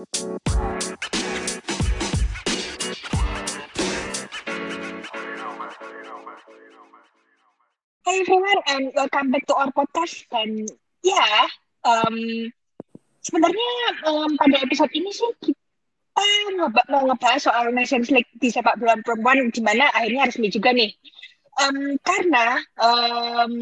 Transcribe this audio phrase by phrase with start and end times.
[0.00, 0.08] Hey
[8.24, 10.24] everyone, and welcome back to our podcast.
[10.32, 10.64] Dan
[11.04, 11.20] ya,
[11.84, 12.16] um,
[13.20, 13.72] sebenarnya
[14.08, 16.24] um, pada episode ini sih kita
[16.88, 20.96] mau ngebahas soal Nations League di sepak bola perempuan, di mana akhirnya resmi juga nih.
[21.60, 23.52] Um, karena um,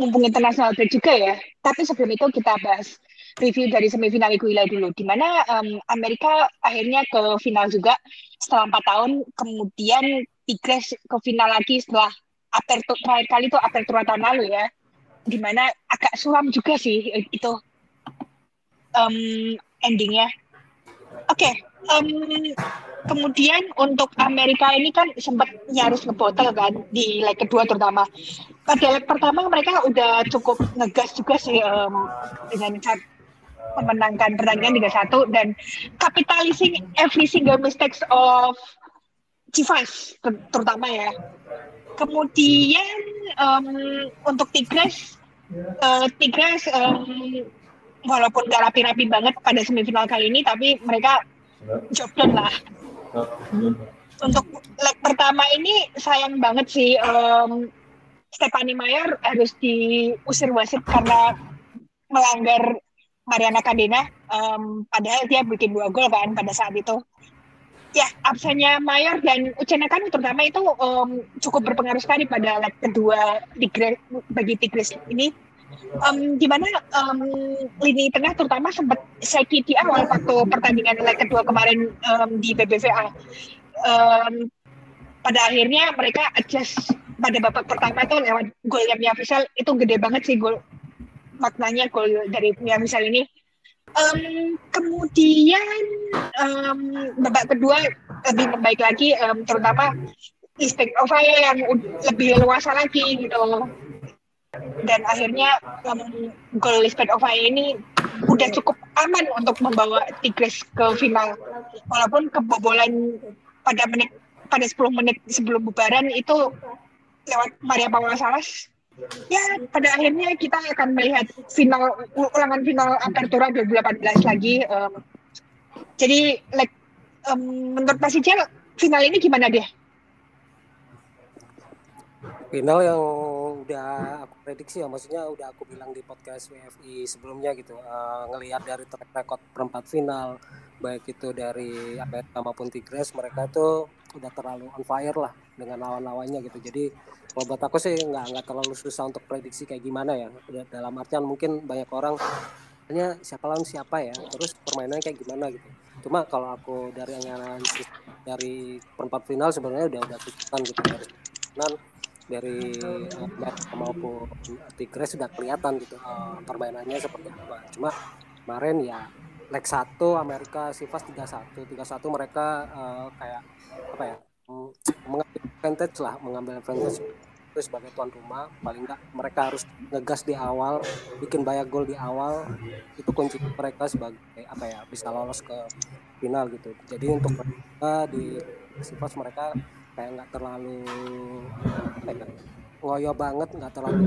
[0.00, 1.36] mumpung internasional juga ya.
[1.60, 2.96] Tapi sebelum itu kita bahas
[3.36, 7.94] review dari semifinal Iguila dulu, di mana um, Amerika akhirnya ke final juga
[8.40, 10.04] setelah empat tahun, kemudian
[10.48, 12.08] Tigres ke final lagi setelah
[12.56, 14.64] apertura terakhir kali itu apertura tahun lalu ya,
[15.28, 17.52] di mana agak suram juga sih itu
[18.96, 19.16] um,
[19.84, 20.32] endingnya.
[21.28, 21.54] Oke, okay,
[21.92, 22.08] um,
[23.08, 28.08] kemudian untuk Amerika ini kan sempat nyaris ngebotol kan di leg kedua terutama.
[28.64, 32.08] Pada leg pertama mereka udah cukup ngegas juga sih um,
[32.52, 32.80] dengan
[33.76, 35.46] memenangkan pertandingan 3-1 dan
[36.00, 38.56] capitalizing every single mistakes of
[39.52, 40.16] Chivas
[40.52, 41.10] terutama ya.
[41.98, 42.98] Kemudian
[43.40, 43.66] um,
[44.22, 45.18] untuk Tigres,
[45.82, 47.42] uh, Tigres um,
[48.06, 51.24] walaupun gak rapi-rapi banget pada semifinal kali ini, tapi mereka
[51.90, 52.52] job done lah.
[54.18, 54.46] Untuk
[54.78, 57.66] leg pertama ini sayang banget sih um,
[58.34, 61.34] Stephanie Mayer harus diusir wasit karena
[62.12, 62.78] melanggar
[63.28, 64.08] Mariana Cadena.
[64.32, 66.96] Um, padahal dia bikin dua gol kan pada saat itu.
[67.96, 73.44] Ya absennya Mayor dan Ucena kan terutama itu um, cukup berpengaruh sekali pada leg kedua
[73.56, 74.00] Tigres,
[74.32, 75.32] bagi Tigres ini.
[76.08, 76.64] Um, di mana
[76.96, 77.20] um,
[77.84, 83.12] lini tengah terutama sempat sakit di awal waktu pertandingan leg kedua kemarin um, di BBVA
[83.84, 84.48] um,
[85.20, 90.22] pada akhirnya mereka adjust pada babak pertama itu lewat golnya Mia Fisal itu gede banget
[90.24, 90.56] sih gol
[91.38, 93.26] maknanya gol dari Mia Fisal ini
[93.96, 95.80] Um, kemudian
[96.44, 96.80] um,
[97.24, 97.80] babak kedua
[98.28, 99.96] lebih membaik lagi, um, terutama
[100.58, 101.64] Istek Ovaya yang
[102.04, 103.64] lebih luasa lagi gitu.
[104.84, 105.56] Dan akhirnya
[105.86, 107.78] um, gol Lisbeth Ovaya ini
[108.26, 111.38] udah cukup aman untuk membawa Tigres ke final.
[111.88, 112.92] Walaupun kebobolan
[113.62, 114.10] pada menit
[114.48, 116.52] pada 10 menit sebelum bubaran itu
[117.28, 118.72] lewat Maria Paula Salas
[119.30, 124.64] ya pada akhirnya kita akan melihat final ulangan final Apertura 2018 lagi.
[124.66, 124.92] Um,
[125.98, 126.74] jadi like
[127.30, 128.38] um, menurut Pak Sijel
[128.78, 129.66] final ini gimana deh?
[132.48, 133.02] Final yang
[133.68, 138.64] udah aku prediksi ya, maksudnya udah aku bilang di podcast WFI sebelumnya gitu, uh, ngelihat
[138.64, 140.40] dari track record perempat final,
[140.80, 146.40] baik itu dari Amerika maupun Tigres, mereka tuh udah terlalu on fire lah dengan lawan-lawannya
[146.46, 146.58] gitu.
[146.62, 146.84] Jadi
[147.34, 150.28] kalau buat aku sih nggak nggak terlalu susah untuk prediksi kayak gimana ya.
[150.70, 152.16] Dalam artian mungkin banyak orang
[152.88, 155.68] hanya siapa lawan siapa ya, terus permainannya kayak gimana gitu.
[156.08, 157.84] Cuma kalau aku dari analisis
[158.24, 161.06] dari perempat final sebenarnya udah udah kelihatan gitu dari
[161.52, 161.72] final
[162.28, 164.28] dari uh, maupun
[164.76, 167.56] Tigres sudah kelihatan gitu uh, permainannya seperti apa.
[167.72, 167.90] Cuma
[168.44, 169.08] kemarin ya
[169.48, 171.76] leg 1 Amerika Sivas 3-1 3-1
[172.12, 173.42] mereka uh, kayak
[173.72, 174.16] apa ya
[174.48, 174.68] mm,
[175.08, 176.98] mengambil advantage lah mengambil advantage
[177.48, 178.46] itu sebagai tuan rumah.
[178.62, 180.78] Paling enggak mereka harus ngegas di awal
[181.18, 182.46] bikin banyak gol di awal.
[182.94, 185.56] Itu kunci mereka sebagai apa ya bisa lolos ke
[186.22, 186.70] final gitu.
[186.86, 188.38] Jadi untuk mereka di
[188.78, 189.50] Sivas mereka
[189.98, 190.78] kayak nggak terlalu
[192.06, 192.26] ya,
[192.78, 193.98] ngoyo banget nggak terlalu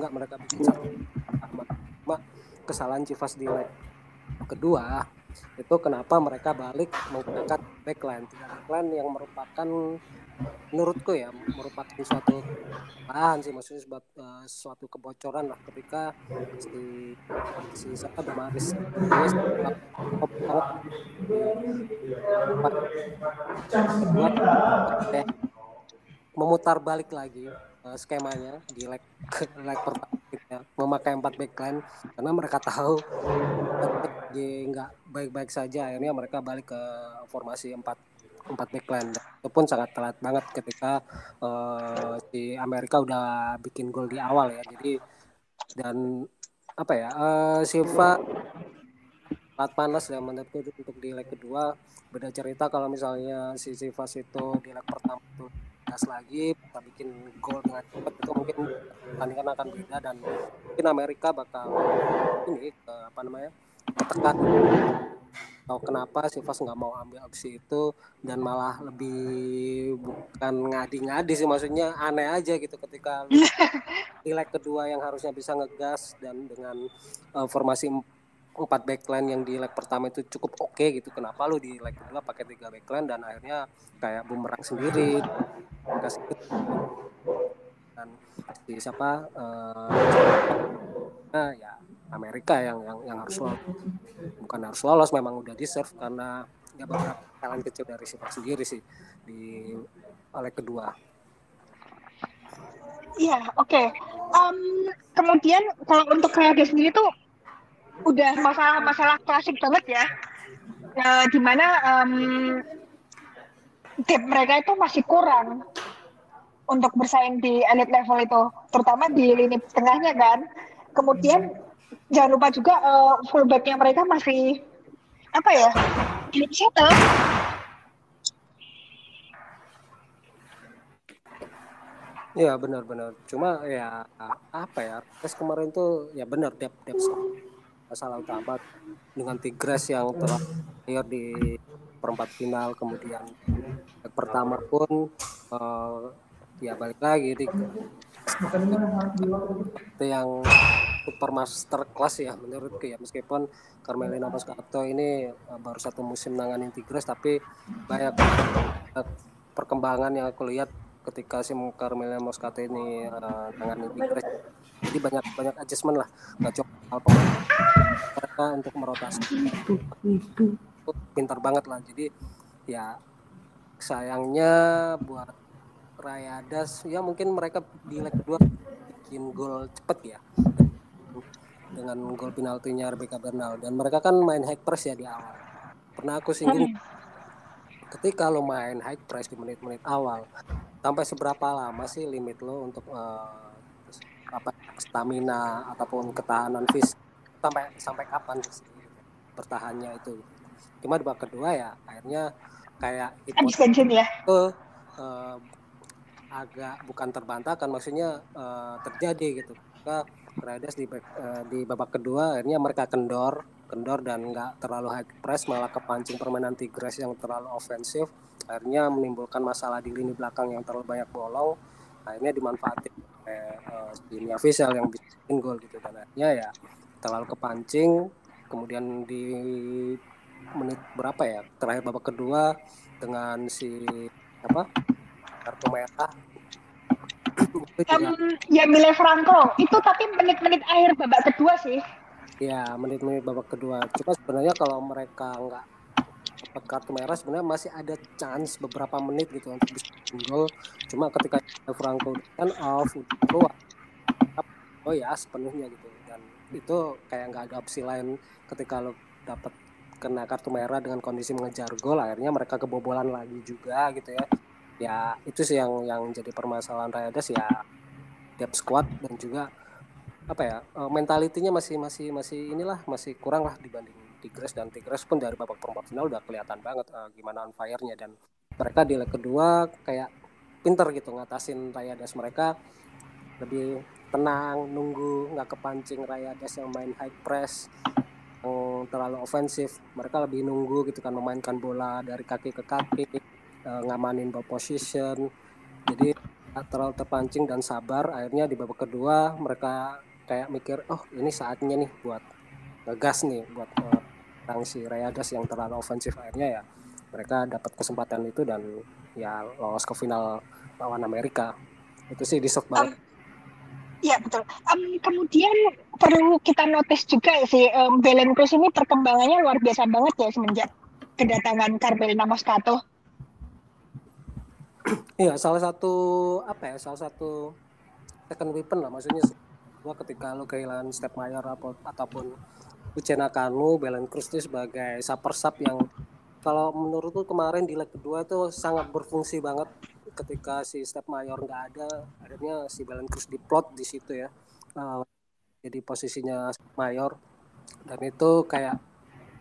[0.00, 0.88] nggak mereka bikin satu
[2.00, 2.16] cuma
[2.64, 3.68] kesalahan Civas di leg
[4.48, 5.04] kedua
[5.56, 8.24] itu kenapa mereka balik menggunakan backline.
[8.28, 9.68] Tidak backline yang merupakan
[10.68, 12.44] menurutku ya merupakan suatu
[13.08, 16.12] bahan sih maksudnya sebuah uh, suatu kebocoran lah ketika
[16.60, 17.14] si
[17.72, 18.76] si siapa Damaris
[25.16, 25.22] ini
[26.36, 27.48] memutar balik lagi
[27.86, 29.00] uh, skemanya di leg
[29.64, 30.16] leg pertama
[30.52, 31.80] ya, memakai empat backline
[32.12, 33.00] karena mereka tahu
[34.42, 36.82] nggak baik-baik saja akhirnya mereka balik ke
[37.30, 37.98] formasi empat
[38.46, 39.10] empat backline.
[39.42, 41.02] Itu pun sangat telat banget ketika
[41.42, 44.62] uh, si Amerika udah bikin gol di awal ya.
[44.62, 44.98] Jadi
[45.76, 46.22] dan
[46.76, 48.20] apa ya uh, Silva
[49.56, 51.74] sangat panas ya menurutku untuk di leg kedua.
[52.12, 55.46] Beda cerita kalau misalnya si Sivas itu di leg pertama itu
[55.86, 57.08] gas lagi bisa bikin
[57.38, 58.56] gol dengan cepat itu mungkin
[59.06, 61.66] pertandingan akan beda dan mungkin Amerika bakal
[62.50, 63.50] ini ke apa namanya
[63.96, 64.36] ketekan
[65.66, 67.90] tahu kenapa Sivas nggak mau ambil opsi itu
[68.22, 73.26] dan malah lebih bukan ngadi-ngadi sih maksudnya aneh aja gitu ketika
[74.24, 76.86] di leg kedua yang harusnya bisa ngegas dan dengan
[77.34, 77.90] uh, formasi
[78.56, 81.12] empat backline yang di leg pertama itu cukup oke okay, gitu.
[81.12, 83.68] Kenapa lu di leg kedua pakai tiga backline dan akhirnya
[84.00, 85.20] kayak bumerang sendiri?
[85.84, 86.24] Kasih
[87.92, 88.08] dan
[88.64, 89.92] di siapa uh,
[91.30, 91.75] nah, ya
[92.12, 93.60] Amerika yang yang yang harus lolos
[94.42, 98.80] bukan harus lolos memang udah deserve karena ya beberapa kalian kecil dari sifat sendiri sih
[99.24, 99.72] di
[100.36, 100.92] oleh kedua
[103.16, 103.72] Iya, oke.
[103.72, 103.86] Okay.
[104.36, 107.08] Um, kemudian kalau untuk kreatif sendiri tuh
[108.04, 110.04] udah masalah-masalah klasik banget ya.
[110.96, 112.12] Uh, di mana um,
[114.04, 115.64] tim mereka itu masih kurang
[116.68, 120.38] untuk bersaing di elite level itu, terutama di lini tengahnya kan.
[120.92, 121.56] Kemudian
[122.10, 124.62] jangan lupa juga uh, fullbacknya mereka masih
[125.34, 125.70] apa ya?
[126.32, 126.90] Ini settle
[132.36, 133.16] Iya benar-benar.
[133.24, 134.04] Cuma ya
[134.52, 134.96] apa ya?
[135.24, 137.08] Tes kemarin tuh ya benar depth depth
[137.86, 138.58] masalah utama
[139.14, 140.42] dengan Tigres yang telah
[141.06, 141.56] di
[142.02, 143.22] perempat final kemudian
[144.14, 145.10] pertama pun
[145.54, 146.10] uh,
[146.62, 147.46] ya balik lagi di
[148.26, 150.42] itu yang
[151.06, 152.98] super master class ya menurutku ya.
[152.98, 153.46] Meskipun
[153.86, 157.38] Carmelina Moscato ini uh, baru satu musim nanganin Tigres tapi
[157.86, 158.18] banyak
[159.54, 160.68] perkembangan yang aku lihat
[161.06, 164.26] ketika si Carmela Moscato ini uh, tangan Tigres.
[164.82, 166.08] Jadi banyak banyak adjustment lah.
[166.42, 167.30] Nggak pemain
[168.18, 169.22] mereka untuk merotasi.
[171.14, 171.78] Pintar banget lah.
[171.86, 172.10] Jadi
[172.66, 172.98] ya
[173.78, 174.52] sayangnya
[174.98, 175.45] buat
[176.06, 178.38] Rayadas ya mungkin mereka di leg kedua
[179.02, 180.18] bikin gol cepet ya.
[181.74, 183.58] Dengan gol penaltinya Rebecca Bernal.
[183.58, 185.34] Dan mereka kan main high press ya di awal.
[185.98, 186.78] Pernah aku singgung hmm.
[187.98, 190.28] ketika lo main high press di menit-menit awal
[190.78, 193.50] sampai seberapa lama sih limit lo untuk uh,
[194.30, 196.98] apa stamina ataupun ketahanan fisik?
[197.42, 198.62] Sampai sampai kapan sih
[199.34, 200.22] bertahannya itu?
[200.84, 202.30] Cuma di babak kedua ya akhirnya
[202.76, 203.34] kayak itu
[203.90, 204.06] ya?
[204.28, 204.52] Uh,
[205.00, 205.40] uh,
[206.44, 209.52] agak bukan terbantahkan maksudnya uh, terjadi gitu.
[209.56, 210.04] Maka
[210.36, 215.48] Raiders di uh, di babak kedua akhirnya mereka kendor kendor dan nggak terlalu high press
[215.50, 218.06] malah kepancing permainan Tigres yang terlalu ofensif
[218.46, 221.58] akhirnya menimbulkan masalah di lini belakang yang terlalu banyak bolong
[222.06, 222.94] akhirnya dimanfaatin
[223.26, 223.58] oleh
[224.36, 225.82] uh, Fisel yang bikin gol gitu.
[225.82, 226.48] Dan akhirnya ya
[227.02, 228.06] terlalu kepancing
[228.46, 229.24] kemudian di
[230.54, 232.54] menit berapa ya terakhir babak kedua
[233.02, 233.82] dengan si
[234.46, 234.70] apa
[235.42, 236.10] kartu merah
[237.36, 239.52] um, ya Mile Franco.
[239.60, 241.80] Itu tapi menit-menit akhir babak kedua sih.
[242.40, 243.84] Ya menit-menit babak kedua.
[243.96, 245.64] Cuma sebenarnya kalau mereka nggak
[246.56, 249.92] dapat kartu merah sebenarnya masih ada chance beberapa menit gitu untuk bisa
[250.24, 250.48] gol
[250.88, 251.40] cuma ketika
[251.76, 253.52] Franco kan off udah keluar
[254.86, 255.86] oh ya sepenuhnya gitu.
[256.08, 256.20] Dan
[256.54, 256.76] itu
[257.10, 258.16] kayak nggak ada opsi lain
[258.48, 259.52] ketika lo dapat
[259.98, 264.24] kena kartu merah dengan kondisi mengejar gol akhirnya mereka kebobolan lagi juga gitu ya
[264.76, 267.46] ya itu sih yang yang jadi permasalahan Rayadas ya
[268.36, 269.48] depth squad dan juga
[270.26, 275.06] apa ya eh, mentalitinya masih masih masih inilah masih kurang lah dibanding Tigres dan Tigres
[275.06, 278.16] pun dari babak perempat final udah kelihatan banget uh, gimana on fire-nya dan
[278.56, 280.08] mereka di leg kedua kayak
[280.64, 282.58] pinter gitu ngatasin Rayadas mereka.
[283.38, 287.70] Lebih tenang nunggu nggak kepancing Rayadas yang main high press
[288.46, 293.04] yang terlalu ofensif mereka lebih nunggu gitu kan memainkan bola dari kaki ke kaki
[293.66, 295.28] uh, ngamanin ball position
[295.86, 296.14] jadi
[296.72, 301.90] terlalu terpancing dan sabar akhirnya di babak kedua mereka kayak mikir oh ini saatnya nih
[302.00, 302.22] buat
[302.88, 304.86] ngegas nih buat uh, si
[305.34, 306.62] yang terlalu ofensif akhirnya ya
[307.10, 308.62] mereka dapat kesempatan itu dan
[309.18, 310.38] ya lolos ke final
[310.78, 311.56] lawan Amerika
[312.12, 312.94] itu sih di banget.
[312.94, 313.04] Um,
[314.04, 314.44] Iya betul.
[314.68, 315.56] Um, kemudian
[315.96, 320.28] perlu kita notice juga ya sih um, Belen Cruz ini perkembangannya luar biasa banget ya
[320.36, 320.68] semenjak
[321.16, 322.84] kedatangan Carmelina Moscato.
[325.18, 325.94] Iya salah satu
[326.46, 327.50] apa ya salah satu
[328.30, 329.24] second weapon lah maksudnya
[329.82, 331.42] gua ketika lo kehilangan step mayor
[331.82, 332.34] ataupun
[332.96, 335.76] Uchena Kanu, Belen Cruz itu sebagai super sub yang
[336.40, 339.68] kalau menurutku kemarin di leg kedua itu sangat berfungsi banget
[340.16, 344.32] ketika si Step Mayor nggak ada akhirnya si Belen Cruz diplot di situ ya.
[344.72, 345.04] Uh,
[345.60, 347.18] jadi posisinya Mayor
[347.84, 348.78] dan itu kayak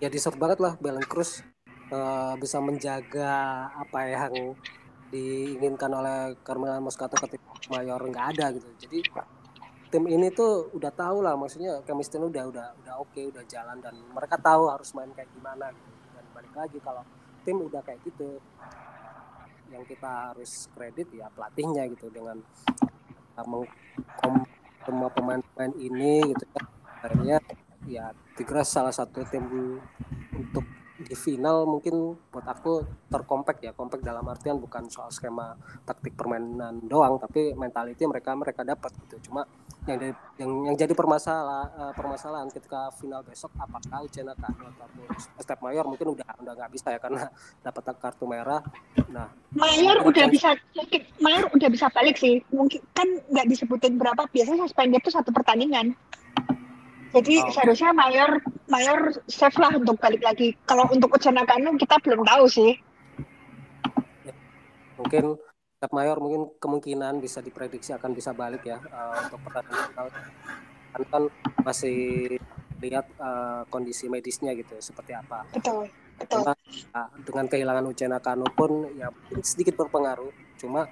[0.02, 1.46] ya deserve banget lah Belen Cruz
[1.94, 4.58] uh, bisa menjaga apa yang
[5.16, 9.00] diinginkan oleh Carmela Moscato ketika Mayor nggak ada gitu jadi
[9.88, 13.80] tim ini tuh udah tahu lah maksudnya chemistry udah udah udah oke okay, udah jalan
[13.80, 15.92] dan mereka tahu harus main kayak gimana gitu.
[16.12, 17.04] dan balik lagi kalau
[17.48, 18.44] tim udah kayak gitu
[19.72, 22.44] yang kita harus kredit ya pelatihnya gitu dengan
[24.84, 26.64] semua pemain-pemain ini gitu ya
[27.06, 27.38] akhirnya
[27.88, 28.06] ya
[28.36, 29.80] Tigres salah satu tim
[30.36, 30.66] untuk
[31.06, 32.82] di final mungkin buat aku
[33.14, 35.54] terkompak ya kompak dalam artian bukan soal skema
[35.86, 39.30] taktik permainan doang tapi mentality mereka mereka dapat gitu.
[39.30, 39.46] Cuma
[39.86, 44.90] yang dari, yang yang jadi permasalahan uh, permasalahan ketika final besok apakah Uchena Kano atau
[45.38, 47.30] Step Mayor mungkin udah udah nggak bisa ya karena
[47.66, 48.66] dapat kartu merah.
[49.14, 50.58] Nah Mayor udah bisa
[51.22, 52.42] Mayor udah bisa balik sih.
[52.50, 55.94] Mungkin kan nggak disebutin berapa biasanya suspended itu satu pertandingan
[57.16, 57.52] jadi oh.
[57.56, 60.52] seharusnya mayor mayor safe lah untuk balik lagi.
[60.68, 62.76] Kalau untuk Ujana Kanu kita belum tahu sih.
[65.00, 65.40] Mungkin
[65.80, 69.92] Pep Mayor mungkin kemungkinan bisa diprediksi akan bisa balik ya uh, untuk pertandingan
[70.92, 71.24] kan, kan
[71.64, 72.00] masih
[72.80, 75.48] lihat uh, kondisi medisnya gitu seperti apa.
[75.56, 75.88] Betul.
[76.16, 76.48] Betul.
[76.48, 76.54] Cuma,
[76.96, 79.12] uh, dengan kehilangan Ujana Kanu pun ya
[79.44, 80.32] sedikit berpengaruh.
[80.56, 80.88] Cuma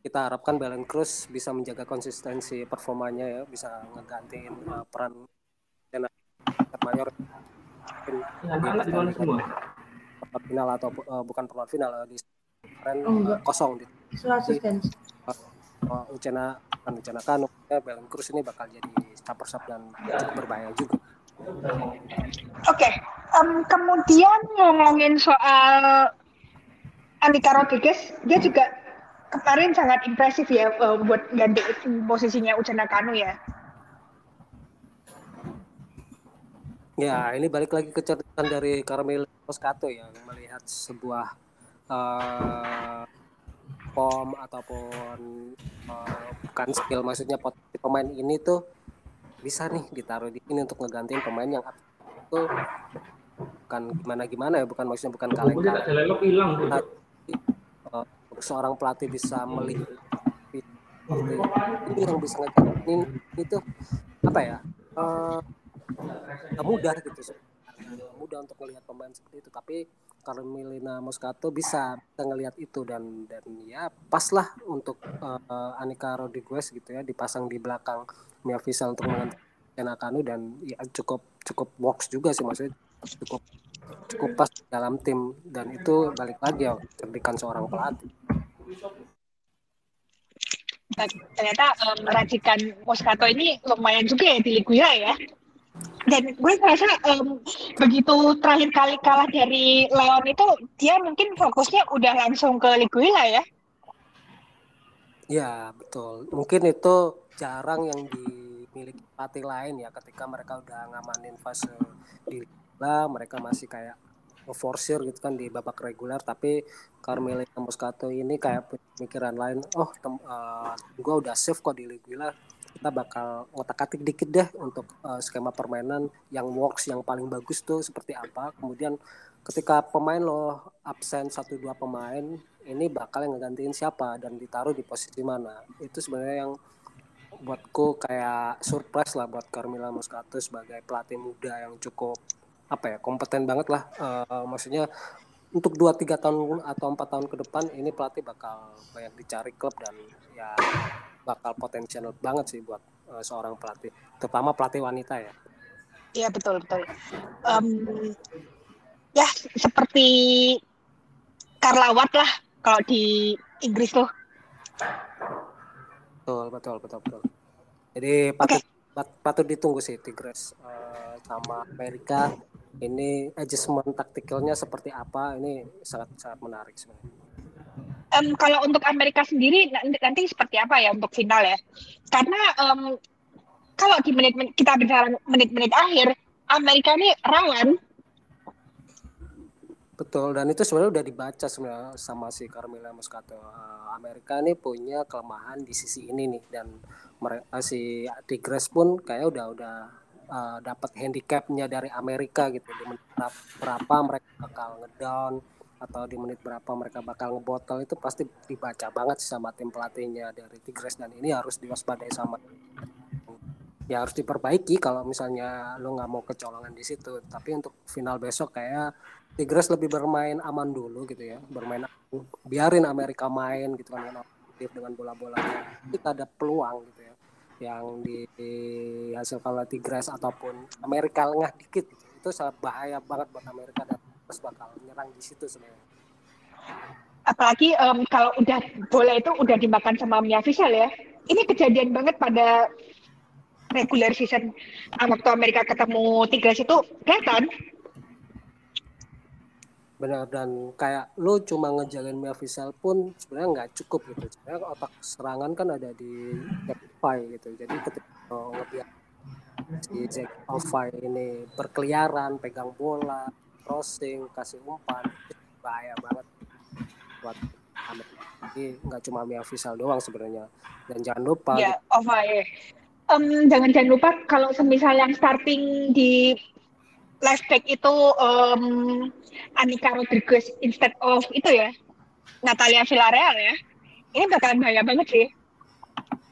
[0.00, 5.28] kita harapkan Belen Cruz bisa menjaga konsistensi performanya ya, bisa ngegantiin uh, peran
[6.84, 7.08] mayor
[9.12, 9.40] semua
[10.48, 12.16] final atau uh, bukan perempat final uh, di
[12.80, 13.84] keren oh, uh, kosong di
[15.88, 18.90] uh, Ucena kan Ucena kan ya, Belen Cruz ini bakal jadi
[19.28, 20.96] super sub dan cukup berbahaya juga.
[21.38, 21.54] Oke,
[22.66, 22.92] okay.
[23.38, 26.10] um, kemudian ngomongin soal
[27.22, 28.66] Andika Rodriguez, dia juga
[29.30, 31.62] kemarin sangat impresif ya uh, buat ganti
[32.10, 33.38] posisinya Ucena Kanu ya.
[36.98, 41.30] Ya, ini balik lagi ke catatan dari Carmel Moscato ya, melihat sebuah
[41.86, 43.06] uh,
[43.94, 45.18] pom ataupun
[45.86, 48.66] uh, bukan skill, maksudnya potensi pemain ini tuh
[49.38, 52.40] bisa nih ditaruh di ini untuk ngegantiin pemain yang itu
[53.38, 56.18] bukan gimana gimana ya, bukan maksudnya bukan kaleng-kaleng.
[56.18, 56.50] hilang.
[57.94, 58.02] Uh,
[58.42, 59.86] seorang pelatih bisa melihat
[61.94, 63.56] ini yang bisa ngegantiin itu
[64.26, 64.58] apa ya?
[64.98, 65.38] Uh,
[66.52, 67.32] nggak mudah gitu
[68.18, 69.50] mudah untuk melihat pemain seperti itu.
[69.50, 69.76] Tapi
[70.20, 76.18] kalau Milina Moscato bisa kita ngelihat itu dan dan ya pas lah untuk uh, Anika
[76.18, 78.04] Rodriguez gitu ya dipasang di belakang
[78.44, 82.74] Mia Visa untuk menghentikan Kanu dan ya cukup cukup works juga sih maksudnya.
[82.98, 83.40] Cukup
[84.10, 88.10] cukup pas dalam tim dan itu balik lagi ya cerdikan seorang pelatih.
[91.38, 95.14] Ternyata um, racikan Moscato ini lumayan juga ya di Liga ya
[96.08, 97.38] dan gue merasa um,
[97.76, 100.46] begitu terakhir kali kalah dari Leon itu
[100.80, 103.42] dia mungkin fokusnya udah langsung ke Liguilla ya?
[105.28, 106.24] Ya betul.
[106.32, 106.96] Mungkin itu
[107.36, 111.68] jarang yang dimiliki pelatih lain ya ketika mereka udah ngamanin fase
[112.24, 114.00] di Liga mereka masih kayak
[114.56, 116.18] forsir gitu kan di babak reguler.
[116.24, 116.64] Tapi
[117.04, 119.92] Carmelo Moscato ini kayak pemikiran lain oh
[120.24, 122.32] uh, gue udah save kok di Liga
[122.78, 127.82] kita bakal ngotak-atik dikit deh untuk uh, skema permainan yang works yang paling bagus tuh
[127.82, 128.54] seperti apa.
[128.54, 128.94] Kemudian
[129.42, 134.86] ketika pemain lo absen satu dua pemain, ini bakal yang ngegantiin siapa dan ditaruh di
[134.86, 135.58] posisi mana.
[135.82, 136.52] Itu sebenarnya yang
[137.42, 142.14] buatku kayak surprise lah buat Carmila Moscato sebagai pelatih muda yang cukup
[142.70, 143.90] apa ya kompeten banget lah.
[143.98, 144.86] Uh, maksudnya
[145.50, 149.74] untuk dua tiga tahun atau empat tahun ke depan ini pelatih bakal banyak dicari klub
[149.80, 149.96] dan
[150.36, 150.54] ya
[151.28, 152.80] bakal potensial banget sih buat
[153.12, 155.32] uh, seorang pelatih, terutama pelatih wanita ya.
[156.16, 156.88] Iya betul betul.
[157.44, 157.68] Um,
[159.12, 160.06] ya seperti
[161.60, 162.30] Karlawat lah
[162.64, 164.08] kalau di Inggris tuh.
[166.24, 167.22] Betul betul betul betul.
[167.92, 169.04] Jadi patut okay.
[169.20, 172.32] patut ditunggu sih Tigres uh, sama Amerika
[172.80, 177.27] ini adjustment taktikalnya seperti apa ini sangat sangat menarik sebenarnya
[178.16, 181.58] um, kalau untuk Amerika sendiri nanti, nanti seperti apa ya untuk final ya?
[182.08, 182.80] Karena um,
[183.78, 186.16] kalau di menit, menit kita bicara menit-menit akhir,
[186.50, 187.68] Amerika ini rawan.
[189.98, 193.34] Betul, dan itu sebenarnya udah dibaca sebenarnya sama si Carmela Moscato.
[193.34, 196.70] Uh, Amerika ini punya kelemahan di sisi ini nih, dan
[197.18, 199.76] mereka si Tigres pun kayak udah udah
[200.30, 202.70] uh, dapat handicapnya dari Amerika gitu.
[202.70, 202.86] Di
[203.58, 205.42] berapa mereka bakal ngedown,
[205.78, 210.58] atau di menit berapa mereka bakal ngebotol itu pasti dibaca banget sama tim pelatihnya dari
[210.58, 210.98] Tigres.
[210.98, 212.38] Dan ini harus diwaspadai sama
[213.88, 217.22] ya harus diperbaiki kalau misalnya lo nggak mau kecolongan di situ.
[217.24, 218.92] Tapi untuk final besok kayak
[219.38, 221.86] Tigres lebih bermain aman dulu gitu ya bermain
[222.42, 224.22] biarin Amerika main gitu kan
[224.58, 225.86] dengan bola-bolanya.
[225.94, 227.14] Kita ada peluang gitu ya
[227.58, 228.52] yang di, di
[229.14, 232.06] hasil kalau Tigres ataupun Amerika lengah dikit gitu.
[232.18, 235.84] itu sangat bahaya banget buat Amerika dan terus bakal nyerang di situ sebenarnya.
[237.24, 238.60] Apalagi um, kalau udah
[238.92, 240.88] bola itu udah dimakan sama Mia ya.
[241.28, 242.68] Ini kejadian banget pada
[243.72, 244.52] regular season
[244.96, 247.52] waktu Amerika ketemu Tigres itu kelihatan
[249.98, 254.92] benar dan kayak lo cuma ngejagain Mia Visal pun sebenarnya nggak cukup gitu sebenarnya otak
[255.02, 256.38] serangan kan ada di
[257.02, 258.88] Five gitu jadi ketika lo ngebiar
[259.82, 263.26] si Jack Alfai ini berkeliaran pegang bola
[263.68, 265.04] crossing kasih umpan
[265.60, 266.24] bahaya banget
[267.20, 267.36] buat
[268.48, 270.48] jadi nggak cuma Mia Visal doang sebenarnya.
[270.88, 272.48] Dan jangan lupa ya Alfai
[273.12, 276.32] um, jangan jangan lupa kalau semisal yang starting di
[277.20, 278.62] left back itu um,
[279.60, 281.68] Anika Rodriguez instead of itu ya
[282.40, 283.54] Natalia Villarreal ya.
[284.16, 285.26] Ini bakalan bahaya banget sih.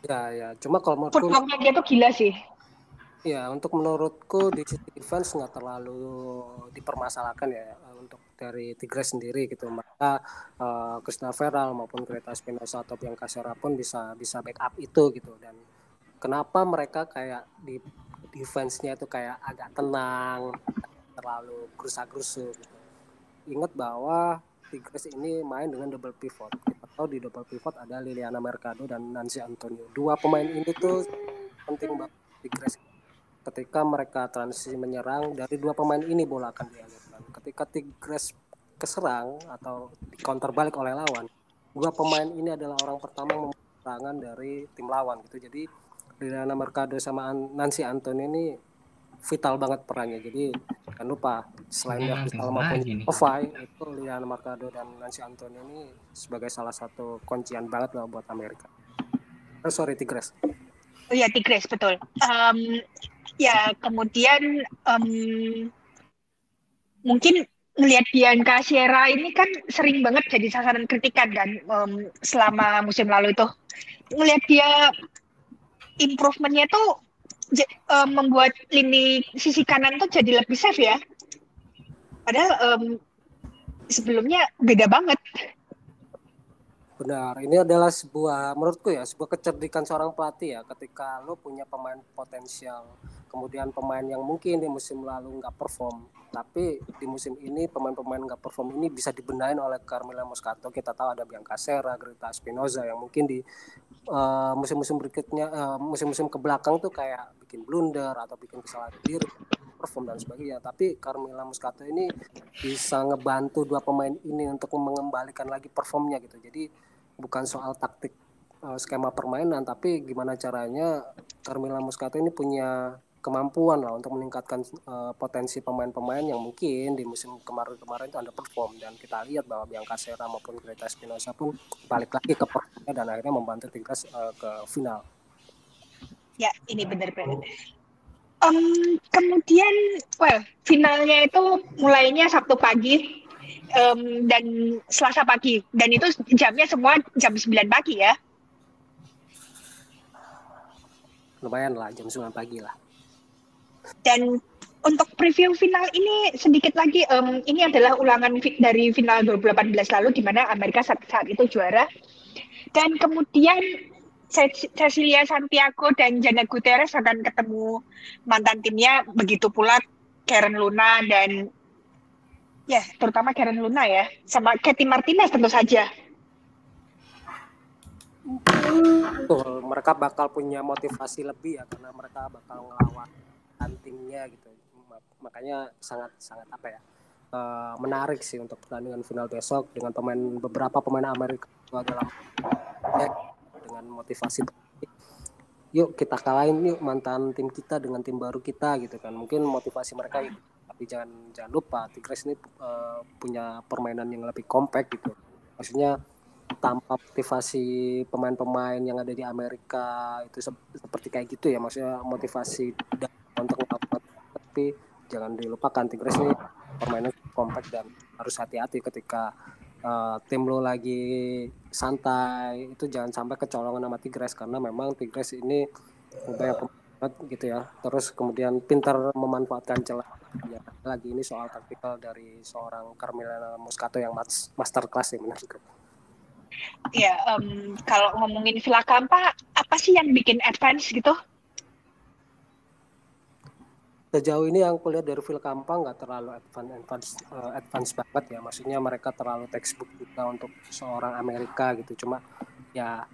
[0.09, 0.49] Ya ya.
[0.57, 2.33] Cuma kalau menurutku footworknya dia tuh gila sih
[3.27, 9.67] ya untuk menurutku di sisi defense nggak terlalu dipermasalahkan ya untuk dari Tigres sendiri gitu
[9.67, 10.23] maka
[10.63, 15.35] uh, Krishna Feral maupun Greta Spinoza atau yang Kasera pun bisa bisa backup itu gitu
[15.43, 15.59] dan
[16.23, 17.83] kenapa mereka kayak di
[18.37, 20.53] defense-nya itu kayak agak tenang,
[21.17, 22.77] terlalu gerusa-gerusu gitu.
[23.49, 26.53] Ingat bahwa Tigres ini main dengan double pivot.
[26.53, 29.89] Kita tahu di double pivot ada Liliana Mercado dan Nancy Antonio.
[29.95, 31.07] Dua pemain ini tuh
[31.65, 32.13] penting banget
[32.45, 32.77] Tigres.
[33.47, 37.21] Ketika mereka transisi menyerang dari dua pemain ini bola akan dialirkan.
[37.31, 38.35] Ketika Tigres
[38.75, 41.31] keserang atau di counter balik oleh lawan,
[41.71, 43.55] dua pemain ini adalah orang pertama
[43.87, 45.47] serangan dari tim lawan gitu.
[45.47, 45.63] Jadi
[46.19, 48.59] Liliana Mercado sama Nancy Anton ini
[49.23, 50.19] vital banget perannya.
[50.19, 50.51] Jadi
[50.91, 56.51] jangan lupa selain dia vital maupun Ovai itu Liliana Mercado dan Nancy Anton ini sebagai
[56.51, 58.67] salah satu kuncian banget lah buat Amerika.
[59.63, 60.35] Oh, sorry Tigres.
[61.07, 61.99] Oh ya Tigres betul.
[62.25, 62.83] Um,
[63.39, 65.07] ya kemudian um,
[67.07, 67.47] mungkin
[67.77, 73.37] ngelihat Bianca Sierra ini kan sering banget jadi sasaran kritikan kan um, selama musim lalu
[73.37, 73.47] itu
[74.17, 74.69] ngelihat dia
[76.01, 76.99] improvementnya tuh
[77.93, 80.97] uh, membuat lini sisi kanan tuh jadi lebih safe ya.
[82.27, 82.83] Padahal um,
[83.87, 85.21] sebelumnya beda banget.
[86.97, 92.01] Benar, ini adalah sebuah menurutku ya sebuah kecerdikan seorang pelatih ya ketika lo punya pemain
[92.17, 92.89] potensial,
[93.29, 98.41] kemudian pemain yang mungkin di musim lalu nggak perform, tapi di musim ini pemain-pemain nggak
[98.41, 100.73] perform ini bisa dibenahin oleh Carmela Moscato.
[100.73, 103.45] Kita tahu ada Bianca Serra, Greta Spinoza yang mungkin di
[104.09, 109.25] uh, musim-musim berikutnya, uh, musim-musim ke belakang tuh kayak bikin blunder atau bikin kesalahan diri,
[109.81, 110.61] perform dan sebagainya.
[110.61, 112.05] Tapi Carmela Muscato ini
[112.61, 116.37] bisa ngebantu dua pemain ini untuk mengembalikan lagi performnya gitu.
[116.37, 116.69] Jadi
[117.17, 118.13] bukan soal taktik
[118.61, 121.01] uh, skema permainan, tapi gimana caranya
[121.41, 127.43] Carmela Muscato ini punya kemampuan lah untuk meningkatkan uh, potensi pemain-pemain yang mungkin di musim
[127.43, 131.51] kemarin-kemarin itu underperform dan kita lihat bahwa Bianca Serra maupun Greta Espinosa pun
[131.91, 135.16] balik lagi ke performnya dan akhirnya membantu Tigres uh, ke final.
[136.37, 137.41] Ya, ini benar-benar.
[138.45, 139.75] Um, kemudian,
[140.21, 141.43] well, finalnya itu
[141.81, 143.25] mulainya Sabtu pagi
[143.73, 144.45] um, dan
[144.93, 148.13] Selasa pagi dan itu jamnya semua jam 9 pagi ya.
[151.41, 152.77] Lumayan lah, jam 9 pagi lah.
[154.05, 154.37] Dan
[154.87, 160.23] untuk preview final ini sedikit lagi, um, ini adalah ulangan dari final 2018 lalu di
[160.23, 161.89] mana Amerika saat, saat itu juara.
[162.71, 163.59] Dan kemudian
[164.29, 167.81] Cecilia Santiago dan Jana Gutierrez akan ketemu
[168.27, 169.79] mantan timnya, begitu pula
[170.27, 171.49] Karen Luna dan
[172.67, 175.87] ya terutama Karen Luna ya, sama Katy Martinez tentu saja.
[179.23, 183.07] Betul, mereka bakal punya motivasi lebih ya karena mereka bakal ngelawan
[183.63, 184.51] huntingnya gitu
[185.23, 186.81] makanya sangat sangat apa ya
[187.33, 192.07] uh, menarik sih untuk pertandingan final besok dengan pemain beberapa pemain Amerika dalam
[193.01, 193.09] ya,
[193.87, 194.43] dengan motivasi.
[195.71, 199.15] Yuk kita kalahin yuk mantan tim kita dengan tim baru kita gitu kan.
[199.15, 200.35] Mungkin motivasi mereka itu.
[200.67, 205.15] Tapi jangan jangan lupa Tigres ini uh, punya permainan yang lebih kompak gitu.
[205.55, 206.03] Maksudnya
[206.59, 207.65] tanpa motivasi
[208.11, 210.43] pemain-pemain yang ada di Amerika itu
[210.75, 211.63] seperti kayak gitu ya.
[211.63, 212.75] Maksudnya motivasi
[213.39, 214.01] untuk melakukan
[214.57, 214.73] tapi
[215.13, 216.33] jangan dilupakan Tigres ini
[216.81, 219.37] permainan kompak dan harus hati-hati ketika
[219.85, 221.45] uh, tim lo lagi
[221.77, 222.73] santai.
[222.73, 225.69] Itu jangan sampai kecolongan sama Tigres karena memang Tigres ini
[226.25, 227.69] banyak pemain gitu ya.
[227.85, 230.09] Terus kemudian pintar memanfaatkan celah
[230.49, 234.17] ya, lagi ini soal taktikal dari seorang Carmela Muscato yang
[234.57, 235.61] master class ya menurutku
[236.95, 241.13] ya um, kalau ngomongin Villa Kampa apa sih yang bikin advance gitu
[244.17, 248.39] sejauh ini yang kulihat dari Phil Kampa nggak terlalu advance advance, uh, advance banget ya.
[248.41, 252.07] Maksudnya mereka terlalu textbook juga untuk seorang Amerika gitu.
[252.07, 252.25] Cuma
[252.73, 253.05] ya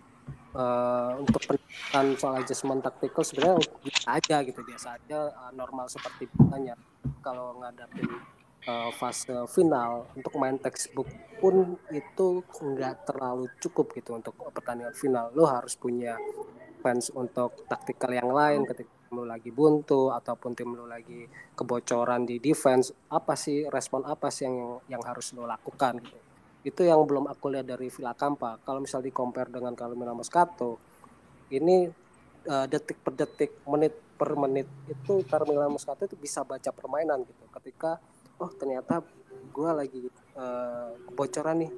[0.54, 4.60] uh, untuk pendidikan soal adjustment taktikal sebenarnya biasa aja gitu.
[4.62, 6.78] Biasa aja uh, normal seperti biasanya
[7.18, 8.06] kalau ngadapin
[8.70, 11.10] uh, fase final untuk main textbook
[11.42, 15.34] pun itu nggak terlalu cukup gitu untuk pertandingan final.
[15.34, 16.14] Lo harus punya
[16.82, 22.40] fans untuk taktikal yang lain ketika lu lagi buntu ataupun tim lu lagi kebocoran di
[22.40, 26.18] defense apa sih respon apa sih yang yang harus lo lakukan gitu?
[26.62, 28.57] Itu yang belum aku lihat dari Villa Kampa.
[28.64, 30.81] Kalau misal di compare dengan Carmelo Moscato
[31.53, 31.85] ini
[32.48, 37.44] uh, detik per detik menit per menit itu Carmelo Moscato itu bisa baca permainan gitu.
[37.53, 38.01] Ketika
[38.40, 39.05] oh ternyata
[39.53, 40.03] gue lagi
[40.40, 41.72] uh, kebocoran nih.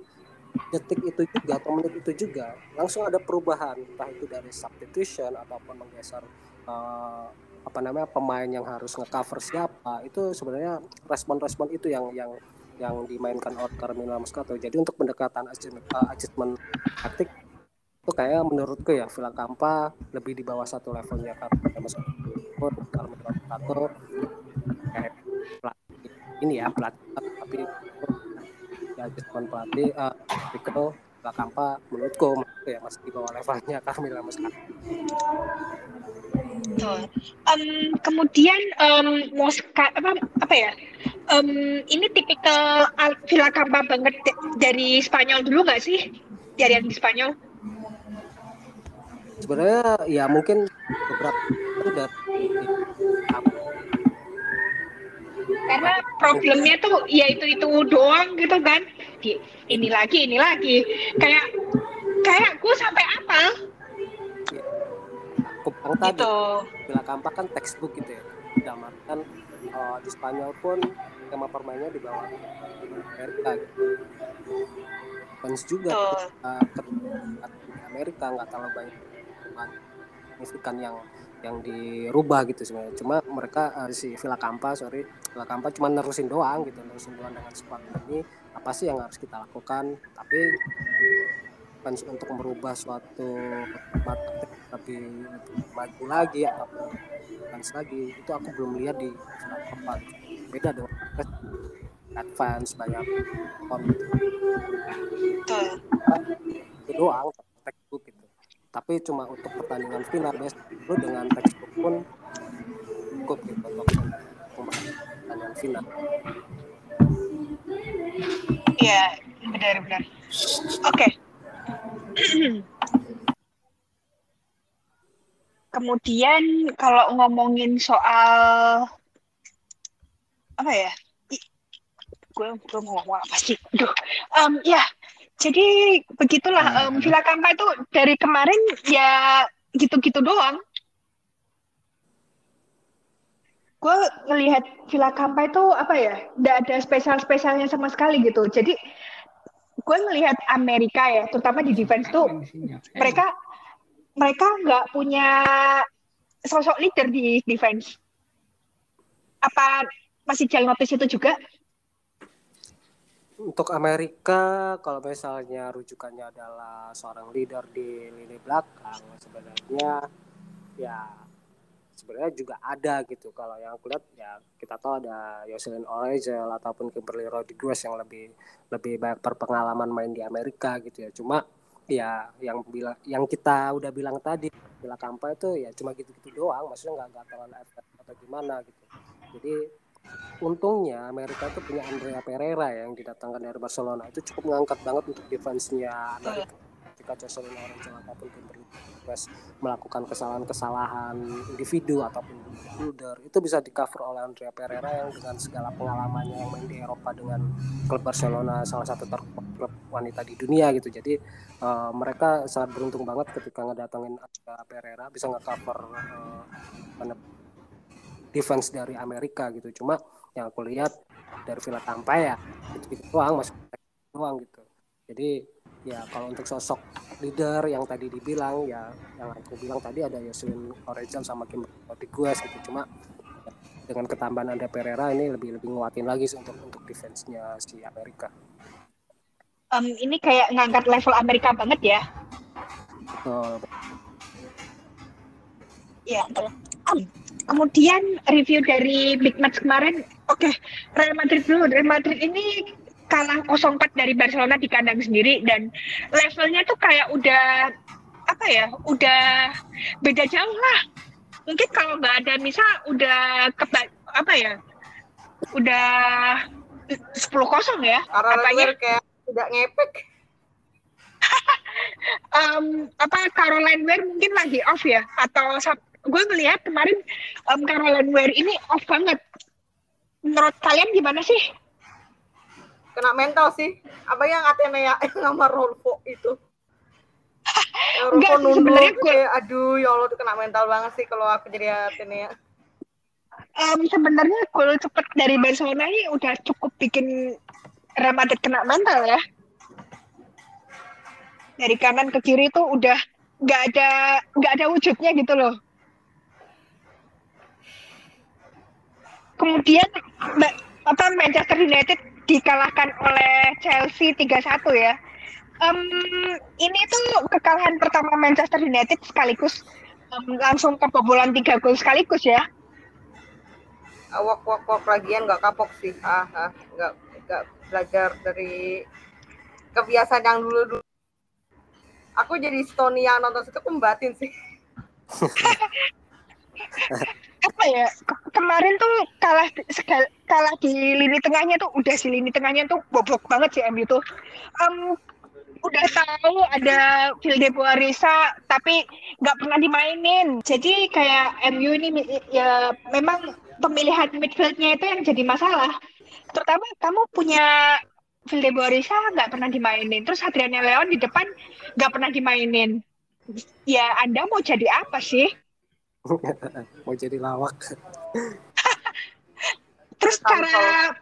[0.71, 3.75] Detik itu juga atau menit itu juga langsung ada perubahan.
[3.75, 6.23] Entah itu dari substitution ataupun menggeser
[6.69, 7.27] uh,
[7.65, 12.31] apa namanya pemain yang harus ngecover siapa itu sebenarnya respon-respon itu yang yang
[12.77, 14.59] yang dimainkan oleh Carmelo Moscato.
[14.59, 16.59] Jadi untuk pendekatan adjustment, uh, adjustment
[17.01, 17.31] taktik
[18.05, 22.13] itu kayak menurutku ya Villa Kampa lebih di bawah satu levelnya Carmelo Moscato.
[22.93, 23.81] Carmelo Moscato
[24.93, 25.15] kayak
[26.43, 27.59] ini ya pelatih tapi
[28.99, 30.15] ya adjustment pelatih uh,
[30.53, 34.59] Rico Villa Kampa menurutku ya masih di bawah levelnya Carmelo Moscato.
[36.75, 37.01] Betul.
[37.47, 40.73] Um, kemudian um, Moska apa apa ya?
[41.31, 42.91] Um, ini tipikal
[43.31, 44.19] Villa Campa banget
[44.59, 46.11] dari Spanyol dulu nggak sih?
[46.59, 47.31] Dari yang di Spanyol?
[49.39, 50.67] Sebenarnya ya mungkin
[51.11, 52.15] beberapa itu dari
[55.65, 58.85] karena problemnya tuh ya itu itu doang gitu kan
[59.69, 60.85] ini lagi ini lagi
[61.17, 61.45] kayak
[62.25, 63.43] kayak gue sampai apa
[65.65, 66.21] Kupang tadi.
[66.21, 66.35] Gitu.
[66.93, 68.23] Bila Kampak kan textbook gitu ya.
[68.63, 69.19] Dalam kan
[69.73, 70.79] uh, di Spanyol pun
[71.33, 72.29] tema permainnya di bawah
[73.17, 73.83] Amerika gitu.
[75.41, 75.91] Fans juga
[76.45, 78.97] uh, di Amerika nggak terlalu banyak
[80.35, 80.97] signifikan yang
[81.45, 82.95] yang dirubah gitu sebenarnya.
[82.97, 87.33] Cuma mereka uh, si Villa Kampa sorry Villa Kampa cuma nerusin doang gitu nerusin doang
[87.33, 88.25] dengan squad ini.
[88.53, 89.97] Apa sih yang harus kita lakukan?
[90.17, 90.41] Tapi
[91.85, 93.29] fans untuk merubah suatu
[94.01, 94.25] lebih,
[94.73, 95.03] lebih
[95.77, 96.89] maju lagi atau
[97.53, 98.17] fans lagi.
[98.17, 99.13] Itu aku belum lihat di
[99.69, 100.01] tempat.
[100.49, 100.89] Beda dengan
[102.17, 103.05] advance banyak
[103.69, 103.83] kon
[105.45, 107.29] itu doang
[107.69, 108.25] textbook gitu.
[108.73, 110.57] Tapi cuma untuk pertandingan final best.
[110.73, 111.95] Itu dengan textbook pun
[113.13, 113.87] cukup gitu untuk
[114.57, 115.85] pertandingan final.
[118.81, 119.03] Iya,
[119.53, 120.03] benar-benar.
[120.85, 120.97] Oke.
[120.97, 121.11] Okay.
[125.75, 128.87] Kemudian kalau ngomongin soal
[130.55, 130.93] apa ya?
[132.35, 133.59] Gue belum ngomong apa sih.
[133.75, 133.91] Duh.
[134.39, 134.83] Um, ya,
[135.39, 135.67] jadi
[136.15, 139.43] begitulah um, Villa Kampa itu dari kemarin ya
[139.75, 140.63] gitu-gitu doang.
[143.83, 143.99] Gue
[144.31, 146.15] ngelihat Villa Kampa itu apa ya?
[146.39, 148.47] Tidak ada spesial-spesialnya sama sekali gitu.
[148.47, 148.79] Jadi
[149.85, 152.43] gue melihat Amerika ya, terutama di defense tuh
[152.97, 153.37] mereka
[154.17, 155.29] mereka nggak punya
[156.45, 158.01] sosok leader di defense.
[159.45, 159.85] Apa
[160.25, 161.37] masih jalan notice itu juga?
[163.35, 170.07] Untuk Amerika, kalau misalnya rujukannya adalah seorang leader di lini belakang, sebenarnya
[170.79, 171.24] ya
[171.95, 173.31] sebenarnya juga ada gitu.
[173.31, 178.35] Kalau yang aku lihat ya kita tahu ada Yoselin Orezel ataupun Kimberly Rodriguez yang lebih
[178.69, 181.11] lebih banyak berpengalaman main di Amerika gitu ya.
[181.15, 181.43] Cuma
[181.87, 184.51] ya yang bilang yang kita udah bilang tadi
[184.83, 186.69] bila Kampa itu ya cuma gitu-gitu doang.
[186.69, 188.85] Maksudnya nggak nggak terlalu efek atau gimana gitu.
[189.39, 189.55] Jadi
[190.45, 194.05] untungnya Amerika itu punya Andrea Pereira yang didatangkan dari Barcelona.
[194.11, 196.64] Itu cukup mengangkat banget untuk defense-nya Amerika
[197.05, 198.65] ketika Jocelyn Orezel ataupun Kimberly
[199.05, 199.29] West
[199.61, 201.21] melakukan kesalahan-kesalahan
[201.53, 202.33] individu ataupun
[202.81, 206.81] builder itu bisa di cover oleh Andrea Pereira yang dengan segala pengalamannya yang main di
[206.81, 207.45] Eropa dengan
[207.85, 210.89] klub Barcelona salah satu klub wanita di dunia gitu.
[210.89, 211.21] Jadi
[211.61, 215.79] uh, mereka sangat beruntung banget ketika ngedatengin Andrea Pereira bisa nge-cover
[217.05, 217.17] uh,
[218.33, 219.69] defense dari Amerika gitu.
[219.77, 220.01] Cuma
[220.33, 220.97] yang aku lihat
[221.45, 222.35] dari Villa Tampa ya
[222.73, 223.53] itu, itu doang masuk
[224.17, 224.65] doang gitu.
[225.05, 225.54] Jadi
[225.85, 226.81] ya kalau untuk sosok
[227.21, 228.89] leader yang tadi dibilang ya
[229.21, 232.89] yang aku bilang tadi ada Yoselin Orejan sama Kim Rodriguez gitu cuma
[233.85, 238.33] dengan ketambahan ada Pereira ini lebih lebih nguatin lagi sih untuk untuk defense-nya si Amerika.
[239.73, 242.01] Um, ini kayak ngangkat level Amerika banget ya.
[243.05, 243.61] Betul.
[246.05, 246.25] Ya,
[246.93, 247.09] Um,
[247.49, 250.53] kemudian review dari big match kemarin, oke, okay,
[250.93, 251.65] Real Madrid dulu.
[251.73, 252.61] Real Madrid ini
[253.09, 255.69] kalah 0-4 dari Barcelona di kandang sendiri dan
[256.11, 257.71] levelnya tuh kayak udah
[258.25, 259.53] apa ya udah
[260.01, 260.81] beda jauh lah.
[261.45, 263.85] Mungkin kalau nggak ada Misa udah keba
[264.17, 264.53] apa ya
[265.53, 265.87] udah
[267.13, 268.01] sepuluh kosong ya.
[268.09, 268.67] Karena apanya?
[268.81, 269.93] kayak tidak ngepek.
[272.39, 272.65] um,
[273.01, 275.05] apa Caroline Weir mungkin lagi off ya?
[275.21, 275.61] Atau
[276.05, 276.97] gue ngelihat kemarin
[277.53, 279.21] um, Caroline Weir ini off banget.
[280.25, 281.53] Menurut kalian gimana sih
[282.95, 283.83] Kena mental sih.
[284.07, 286.39] Apa yang Atenea yang sama Rolfo itu?
[288.15, 291.05] Enggak Rolfo sih, nunduk sebenarnya gue- kayak, aduh ya Allah tuh kena mental banget sih
[291.05, 292.31] kalau aku jadi Atenea.
[293.55, 297.35] um, sebenarnya gol cepet dari Barcelona ini udah cukup bikin
[297.95, 299.19] Real Madrid kena mental ya
[301.55, 302.99] dari kanan ke kiri tuh udah
[303.39, 303.89] nggak ada
[304.35, 305.55] nggak ada wujudnya gitu loh
[309.35, 309.87] kemudian
[310.83, 314.95] apa Manchester United dikalahkan oleh Chelsea 3-1 ya
[315.63, 315.79] Em,
[316.59, 319.63] ini tuh kekalahan pertama Manchester United sekaligus
[320.11, 322.43] em, langsung kebobolan tiga gol sekaligus ya
[324.15, 325.91] Awak wak wak lagian nggak kapok sih.
[325.99, 326.93] Ah, ah nggak
[327.27, 328.87] nggak belajar dari
[329.75, 330.85] kebiasaan yang dulu dulu.
[332.23, 334.31] Aku jadi Stony yang nonton situ kumbatin sih.
[337.49, 342.31] apa ya ke- kemarin tuh kalah segal, kalah di lini tengahnya tuh udah si lini
[342.33, 344.03] tengahnya tuh bobrok banget sih MU tuh.
[344.63, 344.97] Em,
[345.65, 346.79] udah tahu ada
[347.25, 348.85] Phil de Boarisa tapi
[349.23, 350.29] nggak pernah dimainin.
[350.45, 351.89] Jadi kayak MU ini
[352.33, 355.73] ya memang pemilihan midfieldnya itu yang jadi masalah.
[356.35, 357.45] Terutama kamu punya
[358.29, 361.27] Phil de Boarisa nggak pernah dimainin terus Adriana Leon di depan
[361.77, 362.81] nggak pernah dimainin.
[363.65, 365.29] Ya Anda mau jadi apa sih
[366.85, 367.57] mau jadi lawak
[370.01, 370.93] Terus cara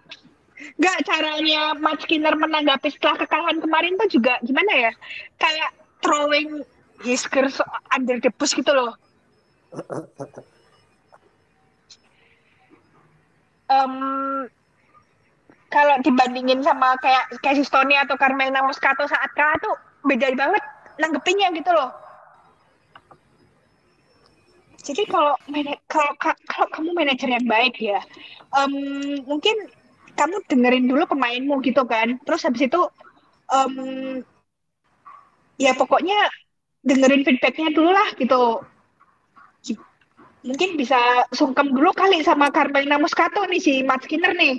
[0.79, 4.93] nggak caranya Matt Skinner menanggapi setelah kekalahan kemarin tuh juga gimana ya?
[5.43, 5.75] Kayak
[6.07, 6.62] throwing
[7.03, 7.59] his girls
[7.91, 8.95] under the bus gitu loh.
[13.67, 13.95] Em,
[15.67, 19.75] kalau dibandingin sama kayak Casey Stoney atau Carmelina Moscato saat kalah tuh
[20.07, 20.62] beda banget
[21.03, 21.91] nanggepinnya gitu loh.
[24.83, 25.38] Jadi kalau
[25.87, 28.03] kalau ka- kalau kamu manajer yang baik ya,
[28.59, 28.73] em,
[29.23, 29.71] mungkin
[30.18, 32.18] kamu dengerin dulu pemainmu gitu kan.
[32.27, 32.81] Terus habis itu
[33.49, 33.73] em,
[35.57, 36.18] ya pokoknya
[36.83, 38.42] dengerin feedbacknya dulu lah gitu.
[39.62, 39.79] Gi-
[40.42, 40.99] Mungkin bisa
[41.31, 44.59] sungkem dulu kali sama Carmelina Moscato nih si Matt Skinner nih.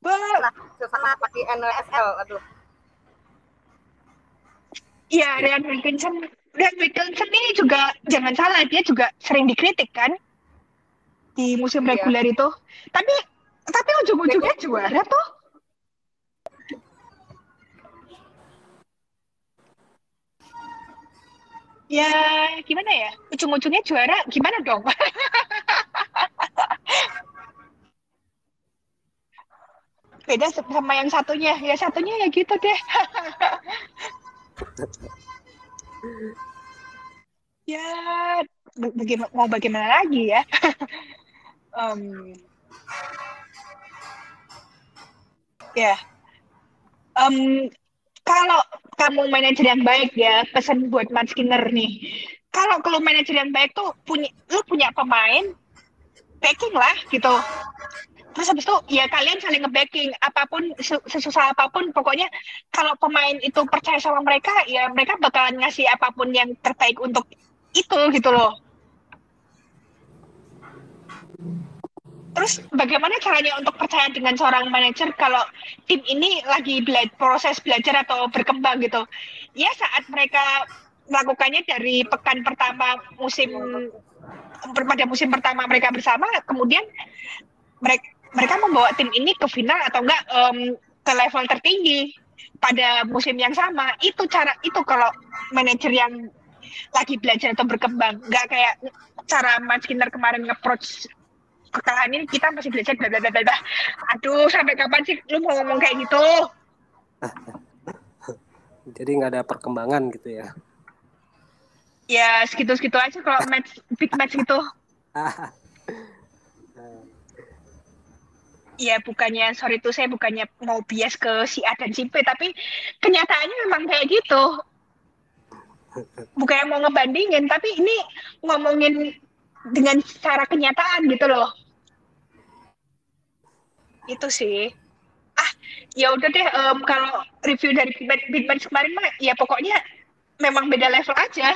[0.00, 2.42] Wah, Nah, susah pakai NWSL, aduh.
[5.10, 6.14] Iya, Ryan Wilkinson.
[6.54, 10.14] Ryan Wilkinson ini juga jangan salah dia juga sering dikritik kan
[11.34, 11.98] di musim Iya.
[11.98, 12.48] reguler itu.
[12.94, 13.14] Tapi
[13.70, 15.26] tapi ujung-ujungnya juara tuh.
[21.90, 22.06] Ya
[22.62, 23.10] gimana ya?
[23.34, 24.86] Ujung-ujungnya juara gimana dong?
[30.28, 31.58] Beda sama yang satunya.
[31.58, 32.78] Ya satunya ya gitu deh.
[37.68, 37.84] ya
[38.76, 40.42] bagaimana mau bagaimana lagi ya?
[41.70, 42.34] Em,
[45.74, 45.94] ya.
[47.18, 47.68] Em,
[48.26, 48.60] kalau
[49.00, 51.90] kamu manajer yang baik ya pesan buat Matt Skinner nih.
[52.50, 55.54] Kalau kalau manajer yang baik tuh punya lu punya pemain
[56.42, 57.34] backing lah gitu
[58.30, 62.30] terus habis itu ya kalian saling nge-backing apa pun se- sesusah apa pun pokoknya
[62.70, 67.26] kalau pemain itu percaya sama mereka ya mereka bakalan ngasih apa pun yang terbaik untuk
[67.74, 68.54] itu gitu loh.
[72.30, 75.42] Terus bagaimana caranya untuk percaya dengan seorang manajer kalau
[75.90, 79.02] tim ini lagi bela- proses belajar atau berkembang gitu?
[79.58, 80.40] Ya saat mereka
[81.10, 83.50] melakukannya dari pekan pertama musim
[84.62, 86.84] pada musim pertama mereka bersama kemudian
[87.80, 90.58] mereka mereka membawa tim ini ke final atau enggak em,
[91.02, 92.00] ke level tertinggi
[92.60, 93.94] pada musim yang sama.
[94.04, 95.10] Itu cara itu kalau
[95.50, 96.28] manajer yang
[96.94, 98.22] lagi belajar atau berkembang.
[98.28, 98.74] Nggak kayak
[99.26, 101.06] cara Mas Skinner kemarin nge-approach
[101.70, 103.56] kekalahan ini kita masih belajar bla bla bla bla bla.
[104.14, 106.24] aduh sampai kapan sih lu mau ngomong kayak gitu?
[108.96, 110.50] Jadi nggak ada perkembangan gitu ya?
[112.10, 114.58] Ya segitu segitu aja kalau match big match gitu
[118.80, 122.56] ya bukannya sorry tuh saya bukannya mau bias ke si A dan si B tapi
[123.04, 124.44] kenyataannya memang kayak gitu.
[126.40, 127.96] Bukan yang mau ngebandingin tapi ini
[128.40, 129.12] ngomongin
[129.76, 131.52] dengan secara kenyataan gitu loh.
[134.08, 134.72] Itu sih.
[135.36, 135.50] Ah
[135.92, 137.92] ya udah deh um, kalau review dari
[138.32, 139.76] Big Bang kemarin mah ya pokoknya
[140.40, 141.52] memang beda level aja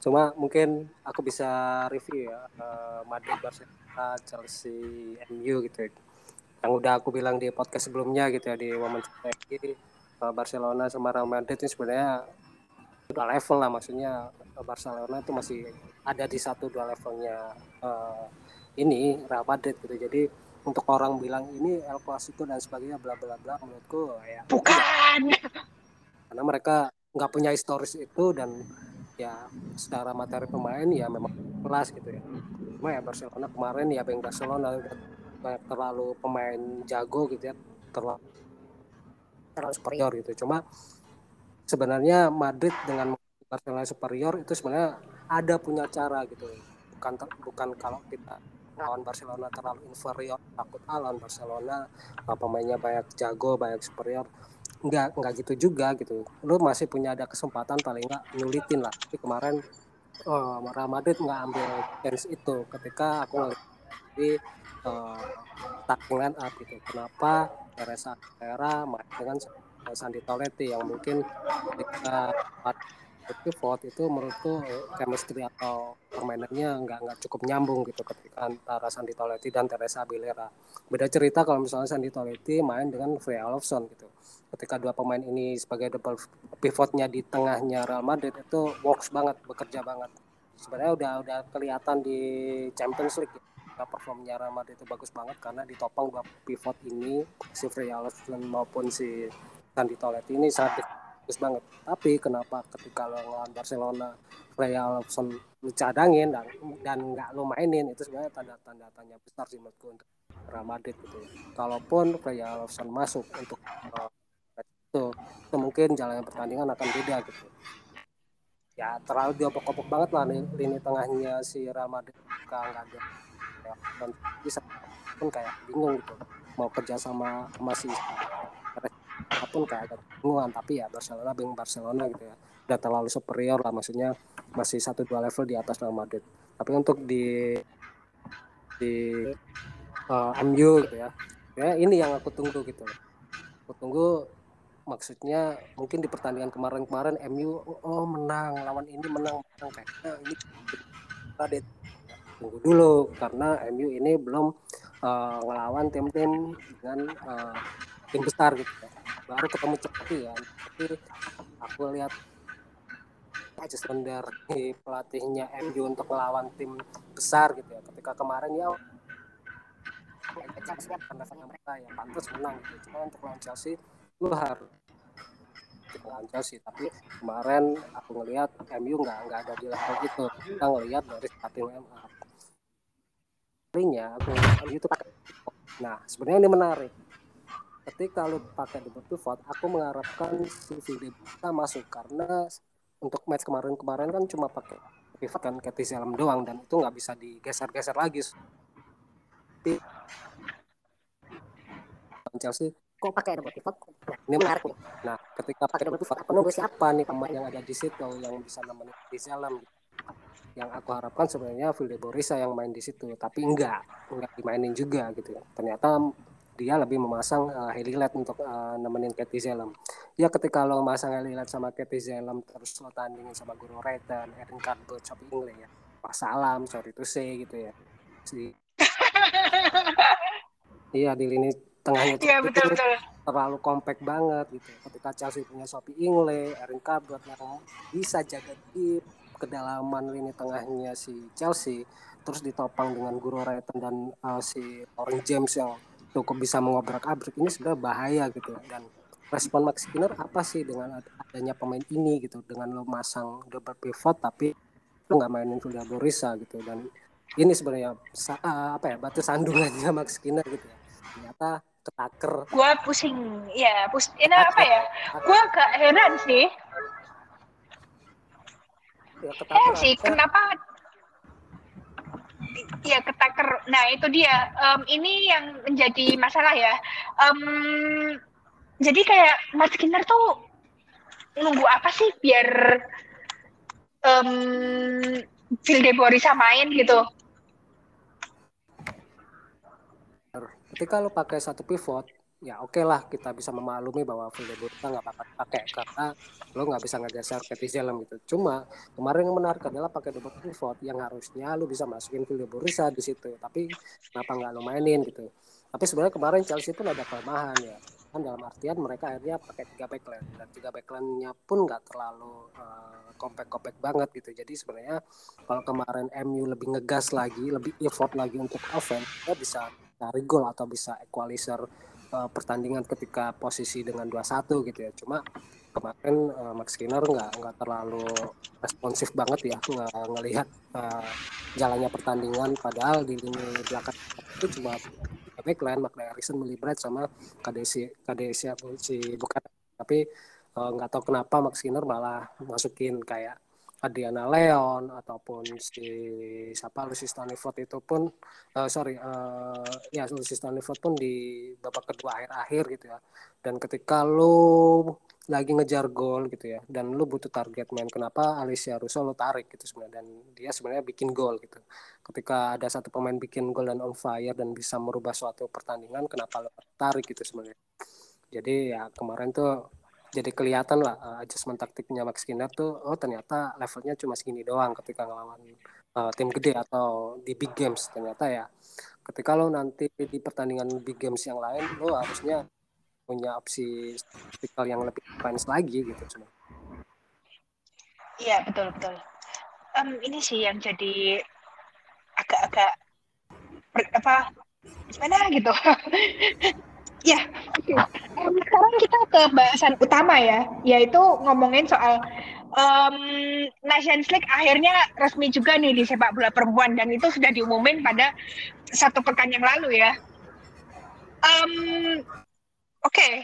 [0.00, 1.48] cuma mungkin aku bisa
[1.92, 5.86] review ya uh, Madrid Barcelona Chelsea MU gitu.
[5.86, 5.90] Ya.
[6.60, 9.76] yang udah aku bilang di podcast sebelumnya gitu ya di Women's League
[10.20, 12.24] uh, Barcelona sama Real Madrid ini sebenarnya
[13.12, 13.70] udah level lah.
[13.72, 14.12] Maksudnya
[14.60, 15.60] Barcelona itu masih
[16.04, 18.24] ada di satu dua levelnya uh,
[18.76, 19.96] ini Real Madrid gitu.
[19.96, 20.22] Jadi
[20.64, 25.32] untuk orang bilang ini El Clasico dan sebagainya bla bla bla menurutku ya bukan!
[26.28, 26.76] karena mereka
[27.16, 28.52] nggak punya historis itu dan
[29.20, 29.34] ya
[29.76, 32.22] secara materi pemain ya memang kelas gitu ya.
[32.80, 34.80] Cuma ya Barcelona kemarin ya Bang Barcelona
[35.68, 37.54] terlalu pemain jago gitu ya
[37.92, 38.20] terlalu
[39.52, 40.44] terlalu superior gitu.
[40.44, 40.64] Cuma
[41.68, 43.14] sebenarnya Madrid dengan
[43.46, 44.96] Barcelona superior itu sebenarnya
[45.28, 46.48] ada punya cara gitu.
[46.96, 47.12] Bukan
[47.44, 48.40] bukan kalau kita
[48.80, 51.84] lawan Barcelona terlalu inferior takut lawan Barcelona
[52.24, 54.24] pemainnya banyak jago banyak superior
[54.80, 56.24] nggak nggak gitu juga gitu.
[56.44, 58.92] Lu masih punya ada kesempatan paling nggak nyulitin lah.
[58.92, 59.60] Tapi kemarin
[60.26, 61.70] oh, Real Madrid nggak ambil
[62.04, 62.56] chance itu.
[62.68, 63.60] Ketika aku ngeliat
[64.16, 64.30] di
[64.84, 65.20] uh,
[65.86, 66.76] tackling up gitu.
[66.84, 69.36] Kenapa Teresa Era main dengan
[69.96, 71.24] Sandi Toletti yang mungkin
[71.72, 72.30] ketika
[73.46, 74.60] pivot itu menurutku
[74.98, 80.52] chemistry atau permainannya nggak nggak cukup nyambung gitu ketika antara Sandi Toletti dan Teresa Aguilera.
[80.92, 84.12] Beda cerita kalau misalnya Sandi Toletti main dengan Freya Olofsson gitu
[84.50, 86.18] ketika dua pemain ini sebagai double
[86.58, 90.10] pivotnya di tengahnya Real Madrid itu works banget bekerja banget
[90.58, 92.18] sebenarnya udah udah kelihatan di
[92.74, 93.32] Champions League
[93.78, 93.86] ya.
[93.86, 97.22] performnya Real Madrid itu bagus banget karena ditopang dua pivot ini
[97.54, 98.02] si Freya
[98.42, 99.30] maupun si
[99.70, 100.82] Sandi Toletti ini sangat
[101.22, 101.62] bagus banget.
[101.84, 104.08] Tapi kenapa ketika lo ngelawan Barcelona
[104.56, 105.30] Freya Olofsson
[105.60, 106.44] lu cadangin dan
[106.80, 110.08] dan nggak lo mainin itu sebenarnya tanda tanda tanya besar sih menurutku untuk
[110.48, 111.20] Real Madrid gitu
[111.52, 113.60] kalaupun Freya Olofsson masuk untuk
[113.92, 114.08] uh,
[114.90, 115.04] itu,
[115.46, 117.44] itu mungkin jalannya pertandingan akan beda gitu.
[118.74, 122.16] Ya terlalu diopok-opok banget lah nih lini tengahnya si Real Madrid.
[122.48, 122.82] Nggak ada
[123.60, 123.74] ya,
[124.40, 124.58] bisa
[125.20, 126.14] pun kayak bingung gitu.
[126.56, 127.92] Mau kerja sama masih
[129.30, 132.36] apa pun kayak agak bingungan tapi ya Barcelona bingung Barcelona gitu ya.
[132.66, 134.14] Udah terlalu superior lah maksudnya
[134.54, 136.22] masih satu dua level di atas Real Madrid.
[136.58, 137.54] Tapi untuk di
[138.80, 138.94] di
[140.10, 141.08] uh, eh, MU gitu ya
[141.58, 142.82] ya ini yang aku tunggu gitu.
[143.66, 144.26] Aku tunggu
[144.88, 150.34] maksudnya mungkin di pertandingan kemarin-kemarin MU oh menang lawan ini menang menang kayaknya ini
[151.30, 151.44] kita
[152.40, 154.50] tunggu dulu karena MU ini belum
[155.04, 157.54] uh, ngelawan tim-tim dengan uh,
[158.10, 158.72] tim besar gitu.
[158.82, 158.90] ya.
[159.30, 160.84] Baru ketemu Chelsea ya tapi
[161.62, 162.12] aku lihat
[163.60, 166.80] adjustment dari pelatihnya MU untuk melawan tim
[167.12, 167.80] besar gitu ya.
[167.84, 168.68] Ketika kemarin ya
[170.30, 172.76] karena mereka yang pantas menang gitu.
[172.88, 173.76] Cuma untuk lawan Chelsea
[174.20, 174.70] lu harus
[176.00, 176.56] lawan Chelsea.
[176.64, 176.88] Tapi
[177.20, 180.24] kemarin aku ngelihat MU nggak nggak ada di level itu.
[180.56, 181.98] Kita ngelihat dari starting MA
[183.70, 184.34] nya aku
[184.66, 184.86] MU itu
[185.78, 186.92] nah sebenarnya ini menarik
[187.88, 191.84] ketika lu pakai double pivot aku mengharapkan si Vidi bisa masuk.
[191.88, 192.44] Karena
[193.00, 194.76] untuk match kemarin-kemarin kan cuma pakai
[195.16, 198.20] pivot kan Katie Zelem doang dan itu nggak bisa digeser-geser lagi.
[199.60, 199.72] Tapi
[202.40, 203.76] Chelsea kok pakai double pivot?
[204.28, 204.76] Ini menarik nih.
[205.08, 208.36] Nah ketika pakai double pivot aku nunggu siapa nih pemain yang ada di situ yang
[208.44, 209.54] bisa nemenin di dalam
[210.58, 215.08] yang aku harapkan sebenarnya Vilde Borisa yang main di situ tapi enggak enggak dimainin juga
[215.16, 215.42] gitu ya.
[215.56, 215.96] Ternyata
[216.60, 219.72] dia lebih memasang uh, Helilat untuk uh, nemenin Katy Zelem.
[220.20, 224.60] Ya ketika lo memasang Helilat sama Katy Zelem terus lo tandingin sama Guru Retan, Erin
[224.60, 225.68] Cardboard, Shopee Ingle ya.
[226.04, 227.72] Pak Salam, sorry to say gitu ya.
[228.28, 228.52] Si...
[231.00, 231.48] iya di lini
[231.80, 232.92] tengahnya Iya betul betul.
[233.24, 234.68] Terlalu kompak banget gitu.
[234.84, 239.00] Ketika Chelsea punya Sophie Ingle, Erin Cabot yang bisa jaga di
[239.40, 241.88] kedalaman lini tengahnya si Chelsea,
[242.20, 245.72] terus ditopang dengan Guru Rayton dan uh, si Orange James yang
[246.10, 248.52] cukup bisa mengobrak-abrik ini sebenarnya bahaya gitu.
[248.66, 248.86] Dan
[249.30, 254.18] respon Max Skinner apa sih dengan adanya pemain ini gitu dengan lo masang double pivot
[254.18, 254.50] tapi
[255.06, 256.58] lo nggak mainin Julia Borisa gitu.
[256.62, 256.90] Dan
[257.38, 260.78] ini sebenarnya uh, apa ya batu sandungannya Max Skinner gitu ya.
[261.14, 263.16] Ternyata ketaker gua pusing
[263.54, 264.82] ya pus ini apa ya?
[265.22, 266.44] Gua agak heran sih.
[269.20, 270.40] Ya, heran sih kenapa
[272.84, 274.52] ya ketaker nah itu dia.
[274.58, 276.74] Um, ini yang menjadi masalah ya.
[277.18, 277.40] Um,
[278.80, 280.44] jadi kayak Mas Skinner tuh
[281.36, 282.48] nunggu apa sih biar
[284.04, 284.30] um,
[285.62, 287.00] Phil Deborisa main gitu?
[290.70, 295.04] Ketika lo pakai satu pivot ya oke okay lah kita bisa memaklumi bahwa Vildebursa nggak
[295.04, 296.06] bakal pakai karena
[296.56, 298.16] lo nggak bisa ngegeser Petizellem gitu.
[298.36, 298.64] Cuma
[298.96, 303.36] kemarin yang menarik adalah pakai double pivot yang harusnya lo bisa masukin Vildebursa di situ.
[303.36, 303.68] Tapi
[304.08, 305.28] kenapa nggak lo mainin gitu?
[305.70, 307.76] Tapi sebenarnya kemarin Chelsea pun ada kelemahan ya.
[308.10, 313.14] Kan dalam artian mereka akhirnya pakai tiga backline dan tiga backline-nya pun nggak terlalu uh,
[313.20, 314.32] compact-compact banget gitu.
[314.32, 314.98] Jadi sebenarnya
[315.44, 319.68] kalau kemarin MU lebih ngegas lagi, lebih effort lagi untuk offense, dia bisa
[320.00, 321.60] cari gol atau bisa equalizer
[322.12, 324.90] uh, pertandingan ketika posisi dengan 2-1 gitu ya.
[324.94, 325.22] Cuma
[325.70, 328.06] kemarin uh, Max Skinner nggak nggak terlalu
[328.58, 331.06] responsif banget ya nggak ngelihat uh,
[331.54, 333.94] jalannya pertandingan padahal di lini belakang
[334.38, 334.74] itu cuma
[335.40, 337.06] backline Makna Erikson melibret sama
[337.40, 339.42] KDC KDC si bukan
[339.78, 340.10] tapi
[340.50, 343.38] nggak uh, tahu kenapa Max Skinner malah masukin kayak
[343.80, 345.84] Adriana Leon ataupun si
[346.52, 348.04] siapa Lucy Staniford itu pun
[348.56, 352.98] uh, sorry uh, ya Lucy Staniford pun di babak kedua akhir-akhir gitu ya.
[353.40, 354.84] Dan ketika lu
[355.32, 359.48] lagi ngejar gol gitu ya dan lu butuh target main kenapa Alicia Russo lu tarik
[359.48, 360.04] gitu sebenarnya?
[360.04, 360.06] Dan
[360.36, 361.56] dia sebenarnya bikin gol gitu.
[362.04, 366.44] Ketika ada satu pemain bikin gol dan on fire dan bisa merubah suatu pertandingan kenapa
[366.44, 367.56] lu tarik gitu sebenarnya?
[368.30, 369.79] Jadi ya kemarin tuh
[370.10, 374.74] jadi kelihatan lah uh, adjustment taktiknya Max Skinner tuh oh ternyata levelnya cuma segini doang
[374.74, 375.38] ketika ngelawan
[375.94, 378.44] uh, tim gede atau di big games ternyata ya.
[379.00, 382.42] Ketika lo nanti di pertandingan big games yang lain lo harusnya
[383.06, 383.94] punya opsi
[384.34, 386.26] taktikal yang lebih advance lagi gitu cuma.
[388.18, 388.94] Iya betul betul.
[389.78, 391.22] Um, ini sih yang jadi
[392.18, 392.70] agak-agak
[393.94, 394.34] apa
[394.90, 395.52] gimana gitu
[397.00, 397.20] Ya,
[397.56, 397.72] oke.
[398.20, 401.96] Um, sekarang kita ke bahasan utama ya, yaitu ngomongin soal
[402.56, 402.96] um,
[403.64, 408.12] Nations League akhirnya resmi juga nih di sepak bola perempuan dan itu sudah diumumin pada
[408.68, 409.96] satu pekan yang lalu ya.
[411.20, 412.04] Um,
[412.80, 413.14] Oke, okay.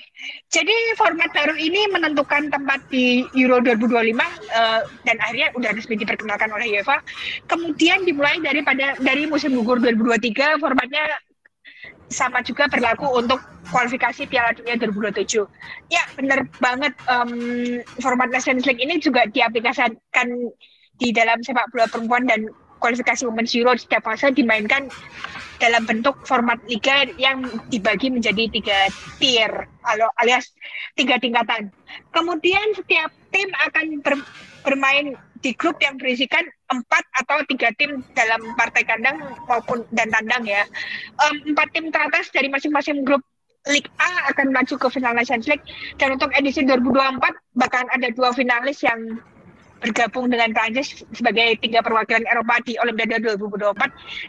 [0.52, 5.96] jadi format baru ini menentukan tempat di Euro 2025 uh, eh, dan akhirnya udah resmi
[5.96, 7.00] diperkenalkan oleh UEFA.
[7.48, 11.08] Kemudian dimulai daripada dari musim gugur 2023 formatnya
[12.08, 15.42] sama juga berlaku untuk kualifikasi Piala Dunia 2027.
[15.90, 16.94] Ya, benar banget.
[17.10, 20.28] Um, format Nations League ini juga diaplikasikan
[20.96, 22.48] di dalam sepak bola perempuan dan
[22.78, 24.88] kualifikasi Women's Euro setiap fase dimainkan
[25.56, 28.78] dalam bentuk format liga yang dibagi menjadi tiga
[29.16, 29.52] tier
[30.20, 30.52] alias
[30.94, 31.72] tiga tingkatan.
[32.12, 34.14] Kemudian setiap tim akan ber,
[34.64, 40.44] bermain di grup yang berisikan empat atau tiga tim dalam partai kandang maupun dan tandang
[40.46, 40.64] ya.
[41.26, 43.22] Um, empat tim teratas dari masing-masing grup
[43.66, 45.62] League A akan maju ke final Nations League
[45.98, 47.18] dan untuk edisi 2024
[47.58, 49.18] bahkan ada dua finalis yang
[49.82, 53.76] bergabung dengan Prancis sebagai tiga perwakilan Eropa di Olimpiade 2024.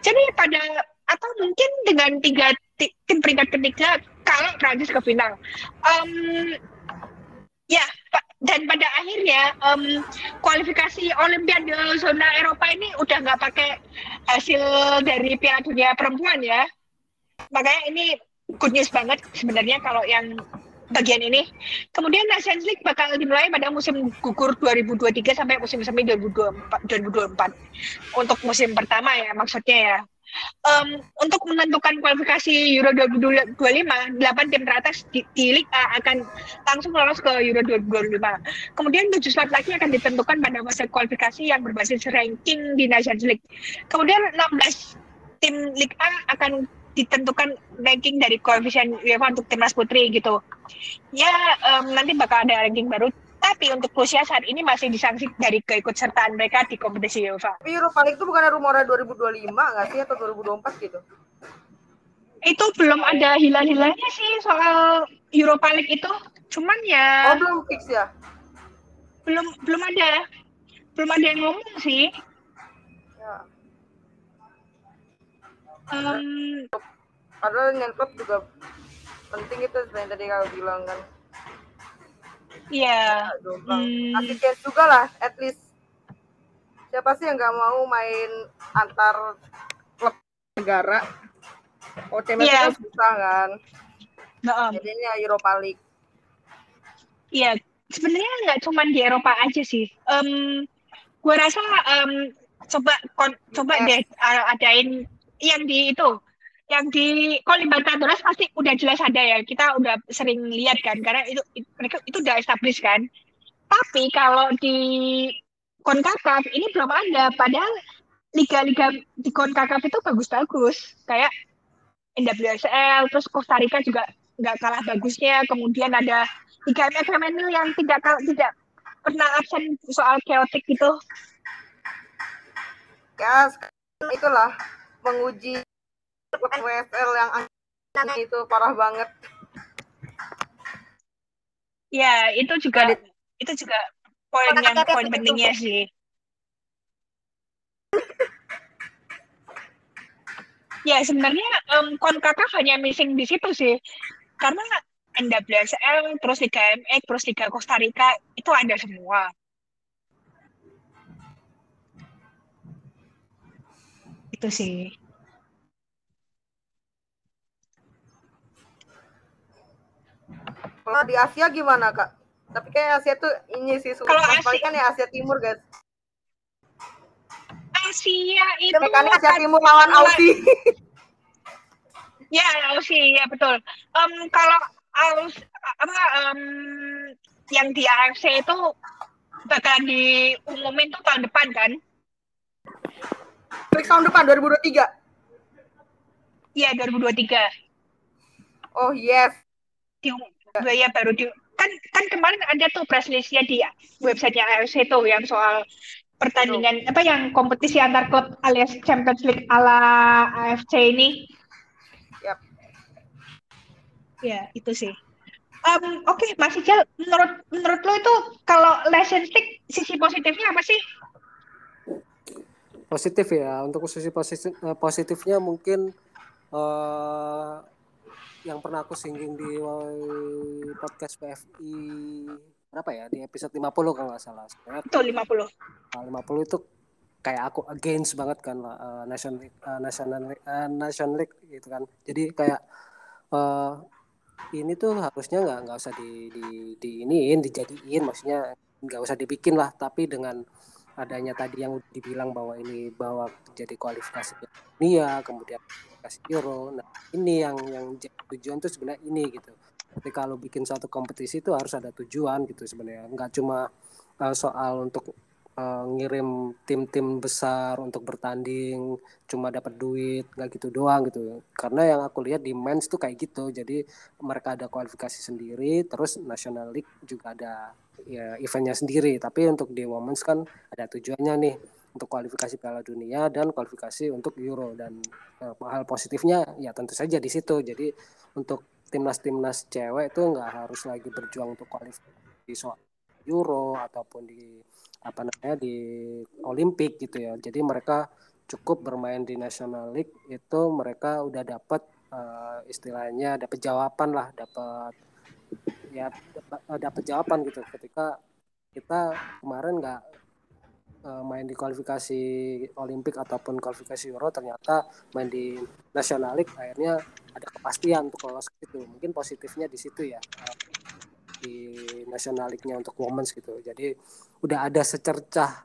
[0.04, 0.62] Jadi pada
[1.08, 5.40] atau mungkin dengan tiga tim peringkat ketiga kalau Prancis ke final.
[5.88, 6.60] Um,
[7.68, 7.86] ya,
[8.44, 9.84] dan pada akhirnya um,
[10.44, 13.82] kualifikasi Olimpiade zona Eropa ini udah nggak pakai
[14.30, 14.62] hasil
[15.04, 16.64] dari Piala Dunia perempuan ya
[17.50, 18.06] makanya ini
[18.62, 20.40] good news banget sebenarnya kalau yang
[20.92, 21.44] bagian ini.
[21.92, 27.52] Kemudian Nations League bakal dimulai pada musim gugur 2023 sampai musim semi 2024, 2024.
[28.16, 29.98] Untuk musim pertama ya maksudnya ya
[30.68, 36.24] um, untuk menentukan kualifikasi Euro 2025, 8 tim teratas di, di Liga akan
[36.68, 38.78] langsung lolos ke Euro 2025.
[38.78, 43.44] Kemudian tujuh slot lagi akan ditentukan pada masa kualifikasi yang berbasis ranking di Nations League.
[43.88, 46.66] Kemudian 16 tim Liga akan
[46.98, 47.54] ditentukan
[47.86, 50.42] ranking dari koefisien UEFA untuk timnas putri gitu.
[51.14, 51.30] Ya
[51.62, 53.14] um, nanti bakal ada ranking baru
[53.48, 57.56] tapi untuk Rusia saat ini masih disangsi dari keikutsertaan mereka di kompetisi UEFA.
[57.64, 61.00] Tapi Europa League itu bukan rumornya 2025 nggak sih atau 2024 gitu?
[62.44, 66.12] Itu belum ada hilang-hilangnya sih soal Europa League itu.
[66.52, 67.32] Cuman ya.
[67.32, 68.12] Oh belum fix ya?
[69.24, 70.28] Belum belum ada.
[71.00, 72.12] Belum ada yang ngomong sih.
[73.16, 73.36] Ya.
[75.88, 76.68] Um,
[77.40, 78.44] Padahal nyentuh juga
[79.32, 81.00] penting itu yang tadi kau bilang kan
[82.68, 83.32] Iya.
[83.44, 84.14] Hmm.
[84.20, 85.62] Kasih chance juga lah, at least.
[86.92, 88.32] Siapa sih yang nggak mau main
[88.76, 89.16] antar
[90.00, 90.16] klub
[90.56, 91.04] negara?
[92.14, 92.70] Oh, yeah.
[92.70, 93.50] kan susah kan.
[94.46, 95.82] Nah, Jadi ini Europa League.
[97.34, 97.60] Iya,
[97.92, 99.92] sebenarnya nggak cuma di Eropa aja sih.
[100.08, 100.64] Um,
[101.20, 102.32] gue rasa um,
[102.68, 103.88] coba kon, coba yes.
[103.88, 104.88] deh uh, adain
[105.44, 106.10] yang di itu
[106.68, 109.40] yang di Libertadores pasti udah jelas ada ya.
[109.44, 111.40] Kita udah sering lihat kan karena itu,
[111.80, 113.08] mereka itu udah established kan.
[113.68, 114.78] Tapi kalau di
[115.88, 117.32] Concacaf ini belum ada.
[117.40, 117.72] Padahal
[118.36, 121.00] liga-liga di Concacaf itu bagus-bagus.
[121.08, 121.32] Kayak
[122.20, 124.04] NWSL terus Costa Rica juga
[124.36, 125.48] nggak kalah bagusnya.
[125.48, 126.28] Kemudian ada
[126.68, 128.52] tiga FMNL yang tidak tidak
[129.00, 131.00] pernah absen soal chaotic gitu.
[133.16, 133.48] Ya
[134.12, 134.52] itulah
[135.02, 135.64] menguji
[136.36, 137.30] WSL yang
[138.20, 139.10] itu parah banget.
[141.88, 142.94] Ya itu juga
[143.40, 143.80] itu juga
[144.28, 145.88] poin yang poin pentingnya sih.
[150.88, 151.44] Ya sebenarnya
[151.80, 152.00] um,
[152.60, 153.76] hanya missing di situ sih.
[154.40, 154.62] Karena
[155.18, 159.32] NWSL terus Liga MX terus Liga Costa Rica itu ada semua.
[164.32, 165.07] Itu sih
[170.88, 172.16] kalau di Asia gimana kak
[172.56, 173.28] tapi kayak Asia tuh
[173.60, 175.60] ini sih kalau Asia kan ya Asia Timur guys
[177.76, 180.40] Asia itu kan Asia Timur lawan Aussie
[182.28, 182.44] Ya,
[182.76, 183.56] Aussie, ya betul.
[183.96, 184.60] Um, kalau
[184.92, 185.32] Aus
[185.80, 185.96] apa
[186.28, 186.42] um,
[187.54, 188.58] yang di AFC itu
[189.48, 191.72] bakal diumumin tuh tahun depan kan?
[193.72, 194.84] Tahun depan 2023.
[196.58, 198.76] Iya, 2023.
[198.76, 199.32] Oh, yes.
[200.04, 200.12] Di
[200.66, 201.26] ya baru di
[201.58, 203.62] kan kan kemarin ada tuh press listnya di
[204.00, 205.66] websitenya AFC tuh yang soal
[206.18, 209.80] pertandingan apa yang kompetisi antar klub alias Champions League ala
[210.34, 211.26] AFC ini
[212.26, 212.40] Yap.
[214.26, 214.94] Ya, itu sih.
[215.68, 218.16] Um, Oke, okay, Mas Ijal, menurut menurut lo itu
[218.48, 220.80] kalau lesson stick sisi positifnya apa sih?
[222.88, 225.92] Positif ya, untuk sisi positif, eh, positifnya mungkin
[226.56, 227.60] uh,
[228.48, 229.60] yang pernah aku singgung di
[230.80, 231.76] podcast PFI
[232.72, 234.48] berapa ya di episode 50 kalau nggak salah.
[234.84, 235.44] Betul 50.
[235.96, 236.58] Nah, 50 itu
[237.28, 242.32] kayak aku against banget kan uh, national uh, national uh, national league gitu kan jadi
[242.32, 242.62] kayak
[243.36, 243.84] uh,
[244.56, 246.46] ini tuh harusnya nggak nggak usah di, di
[246.80, 250.40] di iniin dijadiin maksudnya nggak usah dibikin lah tapi dengan
[250.98, 254.38] adanya tadi yang dibilang bahwa ini bahwa jadi kualifikasi
[254.80, 259.54] dunia kemudian kualifikasi Euro nah ini yang yang jadi tujuan tuh sebenarnya ini gitu.
[259.98, 263.10] Tapi kalau bikin suatu kompetisi itu harus ada tujuan gitu sebenarnya.
[263.10, 263.66] Nggak cuma
[264.22, 265.16] uh, soal untuk
[265.58, 271.42] uh, ngirim tim-tim besar untuk bertanding cuma dapat duit nggak gitu doang gitu.
[271.58, 273.50] Karena yang aku lihat di mens tuh kayak gitu.
[273.50, 273.82] Jadi
[274.22, 277.74] mereka ada kualifikasi sendiri terus national league juga ada
[278.06, 279.18] ya eventnya sendiri.
[279.18, 281.56] Tapi untuk di women's kan ada tujuannya nih
[281.98, 284.78] untuk kualifikasi Piala Dunia dan kualifikasi untuk Euro.
[284.78, 285.02] Dan
[285.42, 287.58] uh, hal positifnya ya tentu saja di situ.
[287.66, 287.90] Jadi
[288.38, 292.80] untuk timnas-timnas cewek itu nggak harus lagi berjuang untuk kualifikasi soal
[293.28, 294.62] Euro ataupun di
[295.04, 295.76] apa namanya di
[296.46, 297.34] Olimpik gitu ya.
[297.36, 298.08] Jadi mereka
[298.48, 301.84] cukup bermain di National League itu mereka udah dapat
[302.16, 304.96] uh, istilahnya dapat jawaban lah, dapat
[305.92, 306.08] ya
[306.80, 307.60] dapat jawaban gitu.
[307.68, 308.16] Ketika
[308.72, 309.12] kita
[309.44, 310.02] kemarin nggak
[311.08, 312.22] uh, main di kualifikasi
[312.76, 314.84] Olimpik ataupun kualifikasi Euro ternyata
[315.16, 315.56] main di
[315.96, 317.00] National League akhirnya
[317.32, 320.56] ada kepastian untuk lolos itu mungkin positifnya di situ ya uh,
[321.40, 321.80] di
[322.10, 323.62] National League-nya untuk women's gitu.
[323.62, 323.94] Jadi
[324.42, 325.64] udah ada secercah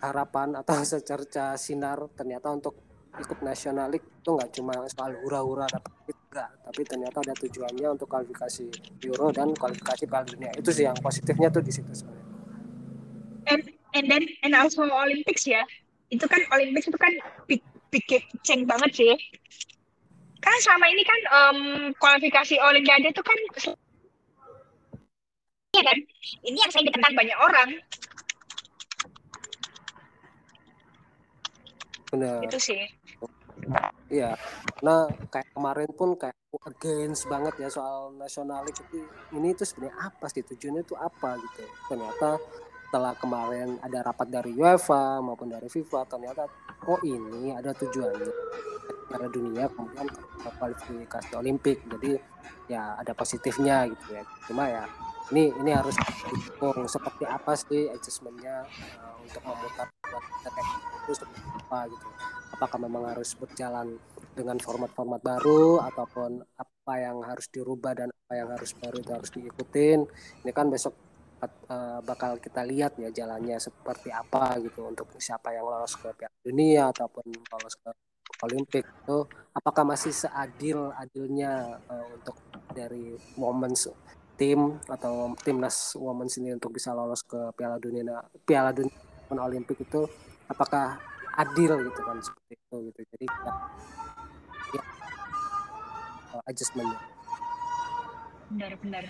[0.00, 2.74] harapan atau secercah sinar ternyata untuk
[3.10, 5.92] ikut National League itu nggak cuma soal hura-hura dapat
[6.30, 8.64] enggak, tapi ternyata ada tujuannya untuk kualifikasi
[9.10, 10.50] Euro dan kualifikasi Piala Dunia.
[10.54, 12.29] Itu sih yang positifnya tuh di situ sebenarnya.
[13.94, 15.66] And then and also Olympics ya.
[16.10, 17.12] Itu kan Olympics itu kan
[17.46, 18.06] big big
[18.46, 19.14] change banget sih.
[20.40, 21.58] Kan selama ini kan um,
[22.00, 23.38] kualifikasi Olimpiade itu kan
[25.70, 25.98] Iya kan?
[26.42, 27.70] Ini yang saya ditekan banyak orang.
[32.10, 32.42] Benar.
[32.42, 32.82] Itu sih.
[34.10, 34.34] Iya,
[34.82, 36.34] nah kayak kemarin pun kayak
[36.66, 41.62] against banget ya soal nasionalis itu ini tuh sebenarnya apa sih tujuannya itu apa gitu.
[41.86, 42.40] Ternyata
[42.90, 46.50] setelah kemarin ada rapat dari UEFA maupun dari FIFA ternyata
[46.90, 48.34] oh ini ada tujuannya.
[49.06, 50.10] Piala Dunia kemudian
[50.58, 52.18] kualifikasi Olimpik jadi
[52.66, 54.26] ya ada positifnya gitu ya.
[54.42, 54.90] Cuma ya
[55.30, 55.94] ini ini harus
[56.26, 56.90] didukung.
[56.90, 58.66] Seperti apa sih adjustmentnya
[58.98, 59.86] uh, untuk memutar
[61.06, 62.06] itu seperti apa gitu.
[62.58, 64.02] Apakah memang harus berjalan
[64.34, 69.30] dengan format-format baru ataupun apa yang harus dirubah dan apa yang harus baru itu harus
[69.30, 70.10] diikutin.
[70.42, 71.09] Ini kan besok
[71.44, 76.36] uh, bakal kita lihat ya jalannya seperti apa gitu untuk siapa yang lolos ke Piala
[76.44, 77.90] Dunia ataupun lolos ke
[78.44, 79.18] Olimpik itu.
[79.52, 82.36] Apakah masih seadil adilnya uh, untuk
[82.72, 83.88] dari moments
[84.40, 88.96] tim atau timnas women sini untuk bisa lolos ke Piala Dunia Piala Dunia
[89.28, 90.08] dan Olimpik itu?
[90.48, 91.00] Apakah
[91.36, 93.00] adil gitu kan seperti itu gitu?
[93.16, 93.52] Jadi kita
[94.76, 94.82] ya,
[96.48, 97.00] adjustmentnya.
[98.50, 99.06] Benar-benar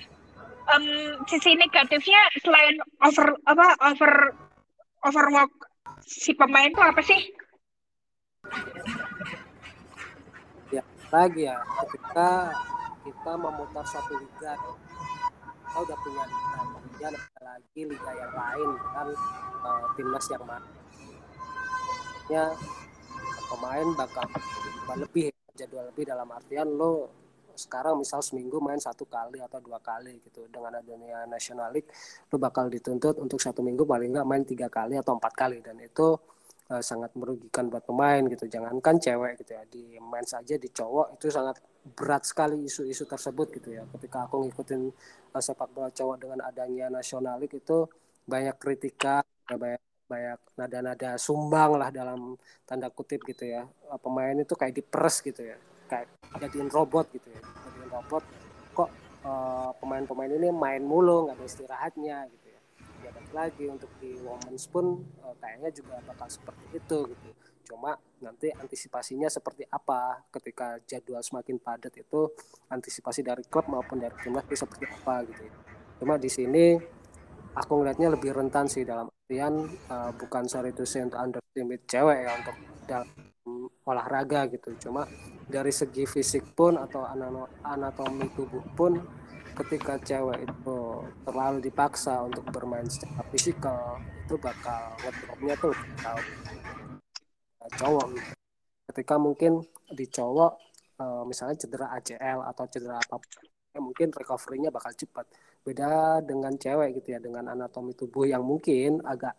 [0.69, 0.85] um,
[1.27, 4.13] sisi negatifnya selain over apa over
[5.07, 5.53] overwork
[6.05, 7.21] si pemain itu apa sih?
[10.75, 10.83] Ya
[11.13, 12.55] lagi ya ketika
[13.01, 14.53] kita memutar satu liga
[15.71, 19.09] kita udah punya liga kemudian ada lagi liga yang lain dengan
[19.65, 20.69] uh, timnas yang mana.
[22.31, 22.45] Ya
[23.51, 24.27] pemain bakal
[24.95, 27.20] lebih jadwal lebih dalam artian lo
[27.61, 30.49] sekarang misal seminggu main satu kali atau dua kali gitu.
[30.49, 31.93] Dengan adanya National League
[32.33, 35.61] lu bakal dituntut untuk satu minggu paling nggak main tiga kali atau empat kali.
[35.61, 36.17] Dan itu
[36.73, 38.49] uh, sangat merugikan buat pemain gitu.
[38.49, 41.61] Jangankan cewek gitu ya di main saja di cowok itu sangat
[41.97, 43.85] berat sekali isu-isu tersebut gitu ya.
[43.99, 44.83] Ketika aku ngikutin
[45.37, 47.85] uh, sepak bola cowok dengan adanya National League itu
[48.25, 52.35] banyak kritika banyak banyak nada-nada sumbang lah dalam
[52.67, 53.69] tanda kutip gitu ya.
[54.01, 55.59] Pemain itu kayak diperes gitu ya
[55.91, 56.07] kayak
[56.39, 58.23] jadiin robot gitu ya jadiin robot.
[58.71, 58.91] Kok
[59.27, 62.61] uh, pemain-pemain ini main mulu nggak ada istirahatnya gitu ya.
[63.01, 67.29] Ya lagi untuk di Women's pun uh, kayaknya juga bakal seperti itu gitu.
[67.71, 70.27] Cuma nanti antisipasinya seperti apa?
[70.31, 72.31] Ketika jadwal semakin padat itu
[72.71, 75.43] antisipasi dari klub maupun dari timnas seperti apa gitu.
[76.03, 76.79] Cuma di sini
[77.55, 82.19] aku ngelihatnya lebih rentan sih dalam artian uh, bukan sorry to say untuk underestimate cewek
[82.27, 83.09] ya untuk dalam
[83.85, 84.75] olahraga gitu.
[84.89, 85.09] Cuma
[85.49, 87.05] dari segi fisik pun atau
[87.65, 89.01] anatomi tubuh pun
[89.61, 90.79] ketika cewek itu
[91.27, 96.21] terlalu dipaksa untuk bermain secara fisikal itu bakal ngedropnya tuh tahu.
[97.71, 98.33] Cowok gitu.
[98.91, 99.53] ketika mungkin
[99.95, 100.53] di cowok
[100.99, 103.23] eh, misalnya cedera ACL atau cedera apa
[103.71, 105.27] ya mungkin recovery-nya bakal cepat.
[105.61, 109.37] Beda dengan cewek gitu ya dengan anatomi tubuh yang mungkin agak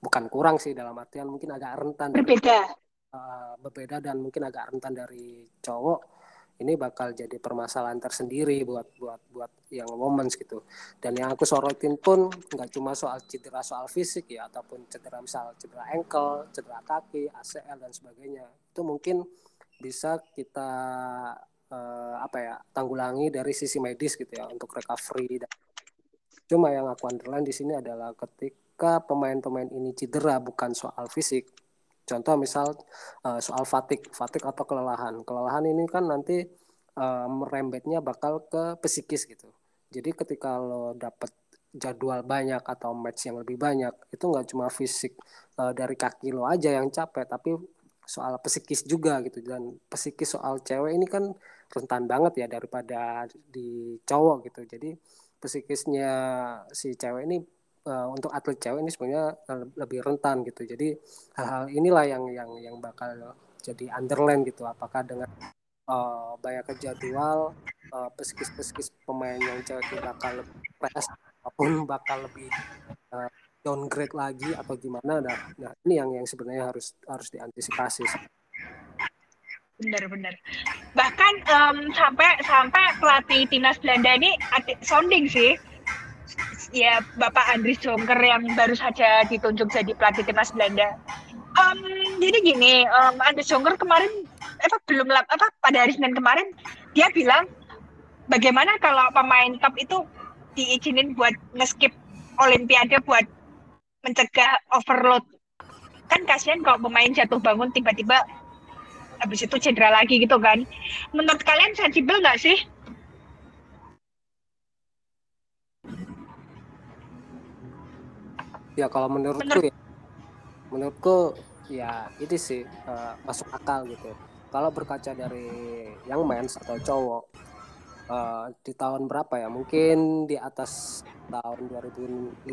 [0.00, 2.16] bukan kurang sih dalam artian mungkin agak rentan.
[2.16, 6.20] Berbeda uh, berbeda dan mungkin agak rentan dari cowok
[6.60, 10.60] ini bakal jadi permasalahan tersendiri buat buat buat yang moments gitu.
[11.00, 15.56] Dan yang aku sorotin pun nggak cuma soal cedera soal fisik ya ataupun cedera misal
[15.56, 18.44] cedera ankle cedera kaki ACL dan sebagainya.
[18.76, 19.24] Itu mungkin
[19.80, 20.70] bisa kita
[21.72, 25.52] uh, apa ya tanggulangi dari sisi medis gitu ya untuk recovery dan
[26.44, 31.48] cuma yang aku underline di sini adalah ketika pemain-pemain ini cedera bukan soal fisik
[32.10, 32.74] Contoh misal
[33.22, 35.22] uh, soal fatik, fatik atau kelelahan.
[35.22, 36.42] Kelelahan ini kan nanti
[36.98, 39.54] uh, merembetnya bakal ke psikis gitu.
[39.94, 41.30] Jadi ketika lo dapet
[41.70, 45.14] jadwal banyak atau match yang lebih banyak, itu nggak cuma fisik
[45.62, 47.54] uh, dari kaki lo aja yang capek, tapi
[48.02, 51.30] soal psikis juga gitu dan psikis soal cewek ini kan
[51.70, 54.66] rentan banget ya daripada di cowok gitu.
[54.66, 54.90] Jadi
[55.38, 56.12] psikisnya
[56.74, 57.38] si cewek ini
[57.86, 59.24] uh, untuk atlet cewek ini sebenarnya
[59.76, 60.66] lebih rentan gitu.
[60.66, 60.96] Jadi
[61.38, 64.64] hal-hal inilah yang yang yang bakal jadi underline gitu.
[64.66, 65.28] Apakah dengan
[65.90, 67.52] uh, banyak jadwal
[67.92, 71.06] uh, peskis-peskis pemain yang cewek itu bakal lebih press
[71.42, 72.48] ataupun bakal lebih
[73.10, 73.28] uh,
[73.60, 78.04] downgrade lagi atau gimana nah, nah ini yang yang sebenarnya harus harus diantisipasi
[79.80, 80.36] benar-benar
[80.92, 84.36] bahkan um, sampai sampai pelatih timnas Belanda ini
[84.84, 85.56] sounding sih
[86.70, 90.94] ya Bapak Andris Jonker yang baru saja ditunjuk jadi pelatih timnas Belanda.
[91.58, 91.82] Um,
[92.22, 94.10] jadi gini, um, Andris Jonker kemarin
[94.60, 96.46] apa belum apa pada hari Senin kemarin
[96.94, 97.48] dia bilang
[98.30, 99.98] bagaimana kalau pemain top itu
[100.54, 101.94] diizinin buat ngeskip
[102.40, 103.26] Olimpiade buat
[104.00, 105.20] mencegah overload.
[106.08, 108.24] Kan kasihan kalau pemain jatuh bangun tiba-tiba
[109.20, 110.64] habis itu cedera lagi gitu kan.
[111.12, 112.56] Menurut kalian sensibel nggak sih
[118.80, 119.68] ya kalau menurutku Menurut...
[119.68, 119.74] ya.
[120.72, 121.16] Menurutku
[121.68, 124.16] ya itu sih uh, masuk akal gitu.
[124.50, 127.22] Kalau berkaca dari yang mens atau cowok
[128.10, 129.48] uh, di tahun berapa ya?
[129.52, 132.48] Mungkin di atas tahun 2015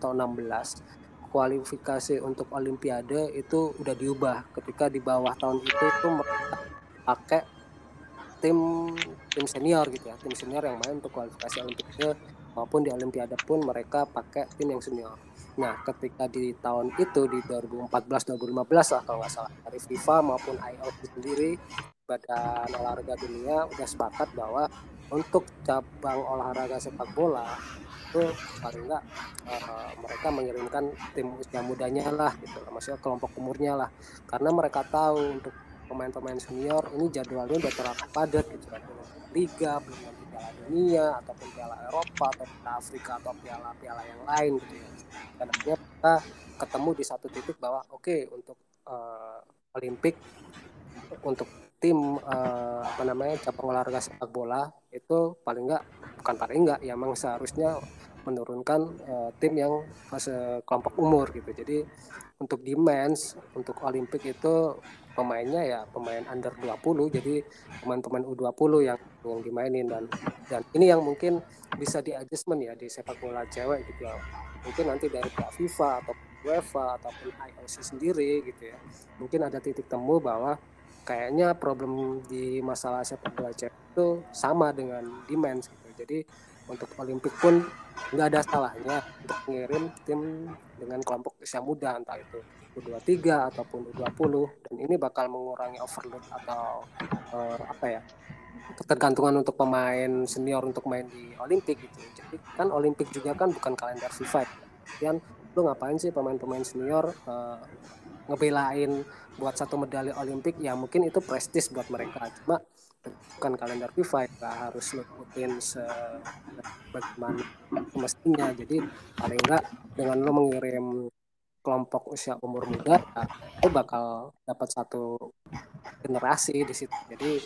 [0.00, 4.38] atau 16 kualifikasi untuk olimpiade itu udah diubah.
[4.56, 6.56] Ketika di bawah tahun itu mereka
[7.04, 7.42] pakai
[8.40, 8.56] tim
[9.34, 10.16] tim senior gitu ya.
[10.16, 12.16] Tim senior yang main untuk kualifikasi olimpiade
[12.56, 15.25] maupun di olimpiade pun mereka pakai tim yang senior
[15.56, 20.98] Nah, ketika di tahun itu di 2014-2015 lah kalau nggak salah dari FIFA maupun IOC
[21.16, 21.50] sendiri
[22.04, 24.68] Badan Olahraga Dunia udah sepakat bahwa
[25.10, 27.46] untuk cabang olahraga sepak bola
[28.10, 28.22] itu
[28.62, 29.02] paling nggak
[29.48, 30.84] uh, mereka mengirimkan
[31.14, 33.90] tim usia mudanya lah gitu maksudnya kelompok umurnya lah.
[34.28, 35.54] Karena mereka tahu untuk
[35.88, 38.82] pemain-pemain senior ini jadwalnya udah terlalu padat gitu kan
[39.36, 40.00] liga belum
[40.32, 44.88] piala dunia ataupun piala Eropa atau piala Afrika atau piala-piala yang lain gitu ya
[45.36, 46.14] dan akhirnya kita
[46.56, 48.56] ketemu di satu titik bahwa oke okay, untuk
[48.88, 49.40] uh,
[49.76, 50.16] Olimpik
[51.22, 55.84] untuk tim uh, apa namanya cabang olahraga sepak bola itu paling enggak
[56.24, 57.76] bukan paling enggak ya memang seharusnya
[58.26, 60.34] menurunkan uh, tim yang fase
[60.66, 61.46] kelompok umur gitu.
[61.54, 61.86] Jadi
[62.42, 64.74] untuk di men's untuk Olimpik itu
[65.16, 67.40] pemainnya ya pemain under 20 jadi
[67.80, 69.86] pemain-pemain U20 yang yang dimainin.
[69.88, 70.04] Dan
[70.52, 71.40] dan ini yang mungkin
[71.80, 74.14] bisa di adjustment ya di sepak bola cewek gitu ya.
[74.68, 76.14] Mungkin nanti dari pihak FIFA atau
[76.44, 78.78] UEFA ataupun IOC sendiri gitu ya.
[79.16, 80.60] Mungkin ada titik temu bahwa
[81.08, 85.88] kayaknya problem di masalah sepak bola cewek itu sama dengan di men's gitu.
[85.96, 86.18] Jadi
[86.68, 87.64] untuk Olimpik pun
[88.12, 90.20] nggak ada salahnya untuk mengirim tim
[90.76, 92.38] dengan kelompok usia muda entah itu
[92.76, 94.32] U23 ataupun U20
[94.68, 96.84] dan ini bakal mengurangi overload atau
[97.32, 98.00] uh, apa ya
[98.76, 101.98] ketergantungan untuk pemain senior untuk main di Olimpik gitu.
[102.12, 104.44] Jadi kan Olimpik juga kan bukan kalender FIFA.
[104.84, 105.16] Kemudian
[105.56, 107.56] lu ngapain sih pemain-pemain senior uh,
[108.28, 109.06] ngebelain
[109.40, 112.60] buat satu medali Olimpik ya mungkin itu prestis buat mereka cuma
[113.38, 117.40] bukan kalender FIFA ya harus ngikutin sebagaimana
[117.94, 118.82] mestinya jadi
[119.14, 119.64] paling enggak
[119.94, 121.08] dengan lo mengirim
[121.66, 123.24] kelompok usia umur muda ya,
[123.66, 125.18] lo bakal dapat satu
[126.06, 127.42] generasi di situ jadi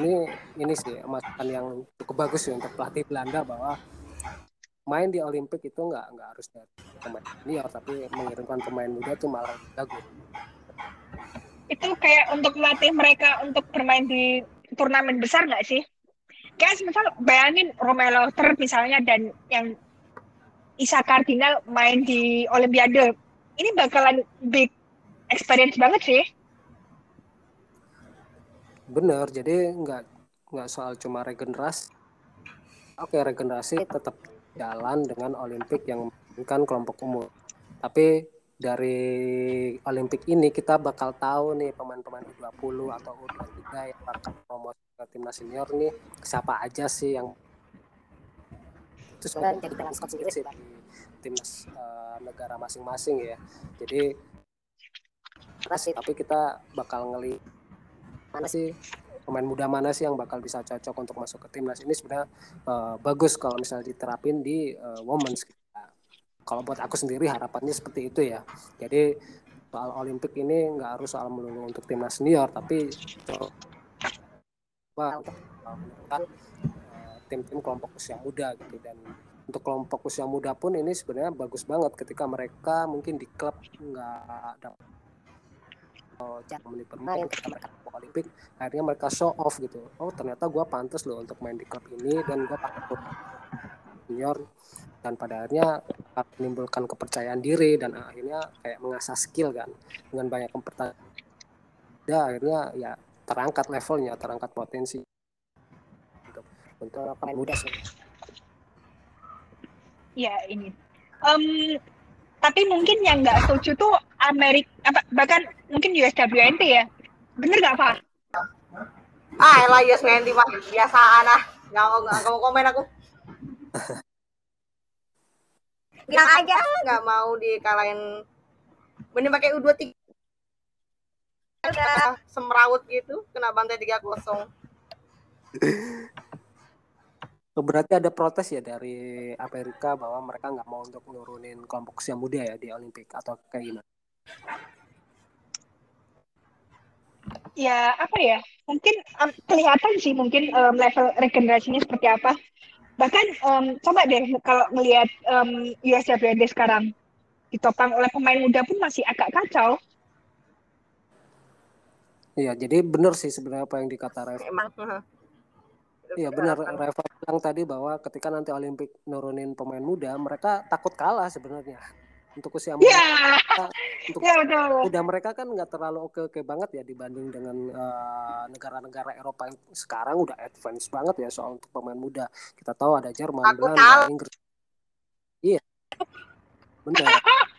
[0.00, 0.24] ini
[0.56, 1.66] ini sih masukan yang
[2.00, 3.76] cukup bagus sih untuk pelatih Belanda bahwa
[4.88, 9.28] main di Olimpik itu nggak nggak harus dari pemain senior tapi mengirimkan pemain muda itu
[9.28, 10.00] malah bagus
[11.72, 14.44] itu kayak untuk melatih mereka untuk bermain di
[14.76, 15.80] turnamen besar nggak sih?
[16.60, 19.72] Kayak misal bayangin Romelo Lauter misalnya dan yang
[20.76, 23.16] Isa Cardinal main di Olimpiade.
[23.56, 24.72] Ini bakalan big
[25.28, 26.22] experience banget sih.
[28.88, 30.02] Bener, jadi nggak
[30.52, 31.92] nggak soal cuma regenerasi.
[33.00, 34.14] Oke, regenerasi tetap
[34.52, 37.28] jalan dengan Olimpik yang bukan kelompok umur.
[37.80, 38.28] Tapi
[38.62, 39.00] dari
[39.82, 45.34] Olimpik ini kita bakal tahu nih pemain-pemain U20 atau U23 yang bakal promosi ke timnas
[45.34, 45.90] senior nih
[46.22, 47.34] siapa aja sih yang
[49.18, 50.46] itu jadi dengan sendiri sih
[51.22, 53.36] timnas uh, negara masing-masing ya.
[53.78, 54.12] Jadi
[55.78, 57.38] sih tapi kita bakal ngeli
[58.34, 58.74] mana sih
[59.22, 61.78] pemain muda mana sih yang bakal bisa cocok untuk masuk ke timnas.
[61.80, 62.26] Ini sebenarnya
[62.66, 65.46] uh, bagus kalau misalnya diterapin di uh, women's.
[66.42, 68.42] Kalau buat aku sendiri harapannya seperti itu ya.
[68.82, 69.14] Jadi
[69.70, 72.90] soal Olimpik ini nggak harus soal melulu untuk timnas senior tapi
[74.98, 76.18] apa
[77.30, 78.76] tim-tim kelompok usia muda gitu.
[78.82, 78.98] Dan
[79.48, 84.62] untuk kelompok usia muda pun ini sebenarnya bagus banget ketika mereka mungkin di klub nggak
[84.62, 84.88] dapat
[86.70, 88.26] menit bermain ketika mereka Olimpik
[88.56, 89.82] akhirnya mereka show off gitu.
[90.00, 93.00] Oh ternyata gue pantas loh untuk main di klub ini dan gue patut
[94.06, 94.38] senior
[95.02, 95.82] dan pada akhirnya
[96.38, 99.68] menimbulkan kepercayaan diri dan akhirnya kayak mengasah skill kan
[100.08, 101.10] dengan banyak pertanyaan
[102.06, 102.90] ya akhirnya ya
[103.26, 104.98] terangkat levelnya terangkat potensi
[106.26, 106.46] untuk
[106.82, 107.70] untuk pemain muda sih
[110.18, 110.72] ya ini.
[111.22, 111.78] Um,
[112.42, 116.84] tapi mungkin yang nggak setuju tuh Amerika apa bahkan mungkin USWNT ya.
[117.38, 118.02] Bener nggak pak
[119.40, 121.42] ah lah USWNT mah biasaan ah.
[121.72, 121.86] Nggak
[122.28, 122.82] mau komen aku.
[126.10, 128.26] Bilang aja nggak mau dikalahin.
[129.12, 129.92] Mending pakai U23
[131.62, 134.50] udah semrawut gitu kena bantai tiga kosong
[137.60, 142.40] berarti ada protes ya dari Amerika bahwa mereka nggak mau untuk nurunin kelompok usia muda
[142.40, 143.88] ya di Olimpik atau kayak gimana?
[147.52, 148.40] Ya apa ya?
[148.64, 152.32] Mungkin um, kelihatan sih mungkin um, level regenerasinya seperti apa
[153.00, 156.92] bahkan um, coba deh kalau melihat um, USWND sekarang
[157.52, 159.76] ditopang oleh pemain muda pun masih agak kacau.
[162.32, 164.44] Iya, jadi benar sih sebenarnya apa yang dikata Reva.
[164.48, 164.72] Emang.
[166.18, 171.30] Iya benar Reva bilang tadi bahwa ketika nanti Olimpik nurunin pemain muda, mereka takut kalah
[171.30, 171.78] sebenarnya
[172.36, 172.88] untuk usia muda.
[172.88, 173.38] Yeah.
[174.08, 174.88] untuk yeah, betul.
[174.88, 179.58] muda mereka kan nggak terlalu oke oke banget ya dibanding dengan uh, negara-negara Eropa yang
[179.70, 182.26] sekarang udah advance banget ya soal untuk pemain muda.
[182.56, 184.36] Kita tahu ada Jerman, Aku Belanda, Inggris.
[185.42, 185.60] Iya,
[186.82, 187.06] benar.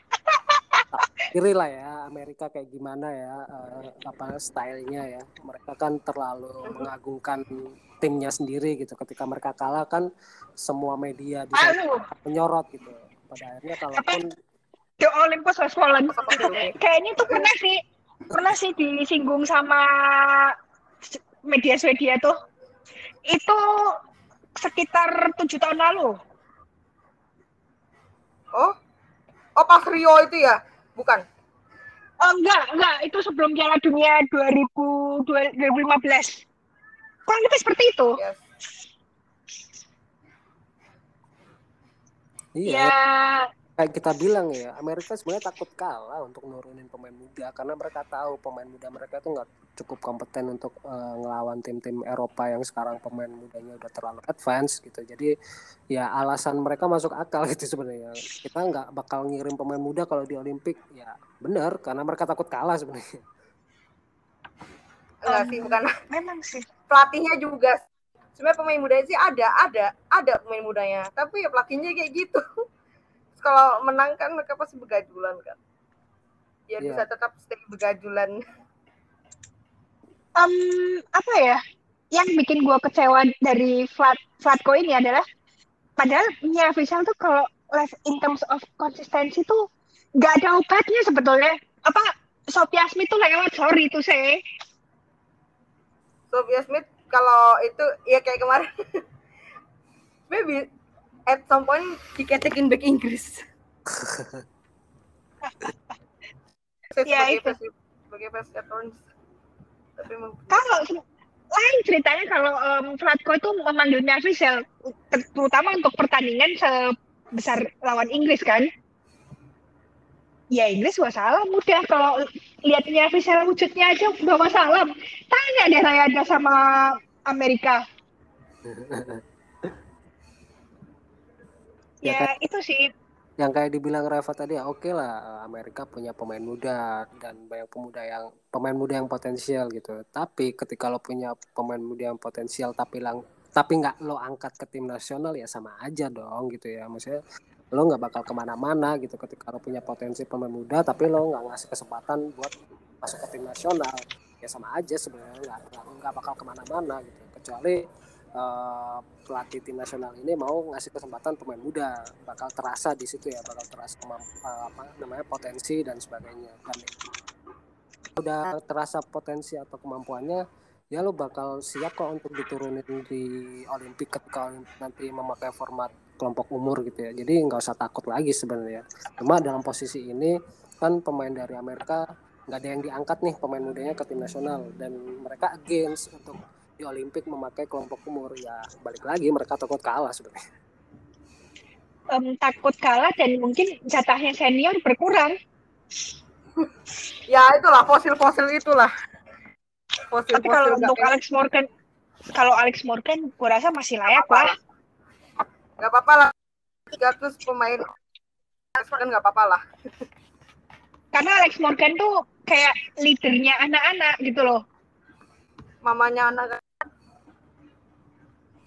[1.33, 5.21] Kiri lah ya Amerika kayak gimana ya uh, apa stylenya ya.
[5.41, 7.41] Mereka kan terlalu mengagungkan
[7.97, 8.93] timnya sendiri gitu.
[8.93, 10.13] Ketika mereka kalah kan
[10.53, 11.53] semua media di
[12.21, 12.85] menyorot gitu.
[13.25, 14.21] Pada akhirnya kalaupun
[15.01, 16.05] The Olympus Has Fallen.
[16.77, 17.81] Kayaknya tuh pernah sih,
[18.29, 19.81] pernah sih disinggung sama
[21.41, 22.37] media Swedia tuh.
[23.25, 23.57] Itu
[24.53, 26.13] sekitar tujuh tahun lalu.
[28.53, 28.73] Oh,
[29.57, 30.61] oh pas Rio itu ya,
[30.97, 31.19] bukan?
[32.23, 32.95] Oh, enggak, enggak.
[33.03, 36.47] Itu sebelum Piala Dunia 2000, 2015.
[37.23, 38.09] Kurang lebih seperti itu.
[38.19, 38.37] Yes.
[42.53, 42.93] Iya, Ya,
[43.73, 48.37] kayak kita bilang ya, Amerika sebenarnya takut kalah untuk nurunin pemain muda karena mereka tahu
[48.37, 49.49] pemain muda mereka itu nggak
[49.81, 55.01] cukup kompeten untuk eh, ngelawan tim-tim Eropa yang sekarang pemain mudanya udah terlalu advance gitu.
[55.01, 55.33] Jadi
[55.89, 58.13] ya alasan mereka masuk akal gitu sebenarnya.
[58.13, 62.77] Kita nggak bakal ngirim pemain muda kalau di Olimpik ya benar karena mereka takut kalah
[62.77, 63.21] sebenarnya.
[65.23, 66.63] Enggak Um, sih, bukan memang sih.
[66.87, 67.73] pelatihnya juga.
[68.35, 71.07] Sebenarnya pemain muda sih ada, ada, ada pemain mudanya.
[71.15, 72.41] Tapi ya pelatihnya kayak gitu.
[73.43, 75.59] Kalau menang kan mereka pasti begajulan kan.
[76.71, 76.95] Ya Iya.
[76.95, 78.39] bisa tetap stay begajulan.
[80.33, 80.53] Em,
[81.11, 81.59] apa ya?
[82.09, 85.25] Yang bikin gua kecewa dari Flat Flatco ini adalah
[85.93, 87.43] padahal Mia Vishal tuh kalau
[88.07, 89.67] in terms of konsistensi tuh
[90.15, 91.53] nggak ada obatnya sebetulnya.
[91.83, 92.01] Apa
[92.47, 94.39] Sophia Smith tuh lewat, sorry tuh saya.
[96.31, 98.71] Sophia Smith kalau itu ya kayak kemarin.
[100.31, 100.71] Maybe
[101.27, 103.43] at some point diketekin back Inggris.
[106.93, 107.49] Ya, itu.
[108.05, 108.93] sebagai Capricorns.
[109.97, 110.13] Tapi
[110.45, 110.77] Kalau
[111.53, 114.01] lain ceritanya kalau em, Flatco itu memanggil
[115.09, 118.69] ter- terutama untuk pertandingan sebesar lawan Inggris kan.
[120.53, 122.21] Ya Inggris wassalam udah kalau
[122.61, 124.93] lihat Mia Vishal wujudnya aja udah wassalam.
[125.25, 126.53] Tanya deh Rayada sama
[127.25, 127.89] Amerika.
[132.03, 132.91] Ya, Ya itu sih.
[133.33, 138.05] yang kayak dibilang Reva tadi ya oke lah Amerika punya pemain muda dan banyak pemuda
[138.05, 140.05] yang pemain muda yang potensial gitu.
[140.11, 144.65] Tapi ketika lo punya pemain muda yang potensial tapi lang tapi nggak lo angkat ke
[144.69, 146.85] tim nasional ya sama aja dong gitu ya.
[146.85, 147.25] Maksudnya
[147.73, 151.43] lo nggak bakal ke mana-mana gitu ketika lo punya potensi pemain muda tapi lo nggak
[151.49, 152.53] ngasih kesempatan buat
[153.01, 153.95] masuk ke tim nasional.
[154.37, 157.21] Ya sama aja sebenarnya nggak- nggak bakal ke mana-mana gitu.
[157.41, 157.81] Kecuali
[158.33, 162.01] eh, pelatih tim nasional ini mau ngasih kesempatan pemain muda.
[162.25, 166.53] Bakal terasa di situ ya bakal terasa eh, apa namanya potensi dan sebagainya.
[166.65, 166.77] Dan
[168.13, 170.45] udah terasa potensi atau kemampuannya
[170.93, 173.23] ya lo bakal siap kok untuk diturunin di
[173.65, 175.89] Olimpik ketika nanti memakai format
[176.21, 177.11] kelompok umur gitu ya.
[177.17, 178.85] Jadi nggak usah takut lagi sebenarnya.
[179.17, 180.37] Cuma dalam posisi ini
[180.77, 182.05] kan pemain dari Amerika
[182.45, 184.69] nggak ada yang diangkat nih pemain mudanya ke tim nasional.
[184.77, 184.93] Dan
[185.25, 186.37] mereka against untuk
[186.73, 190.63] di Olimpik memakai kelompok umur ya balik lagi mereka takut kalah sebenarnya
[192.11, 195.39] em, takut kalah dan mungkin jatahnya senior berkurang.
[197.25, 198.91] ya itulah fosil-fosil itulah.
[200.11, 201.65] Tapi kalau untuk nggak Alex Morgan,
[202.35, 204.53] kalau Alex Morgan, gua rasa masih layak lah.
[205.79, 206.29] nggak apa-apa lah.
[206.93, 207.81] 300 pemain
[208.73, 209.61] kan nggak apa-apa lah.
[211.09, 214.61] Karena Alex Morgan tuh kayak leadernya anak-anak gitu loh.
[215.81, 216.62] Mamanya anak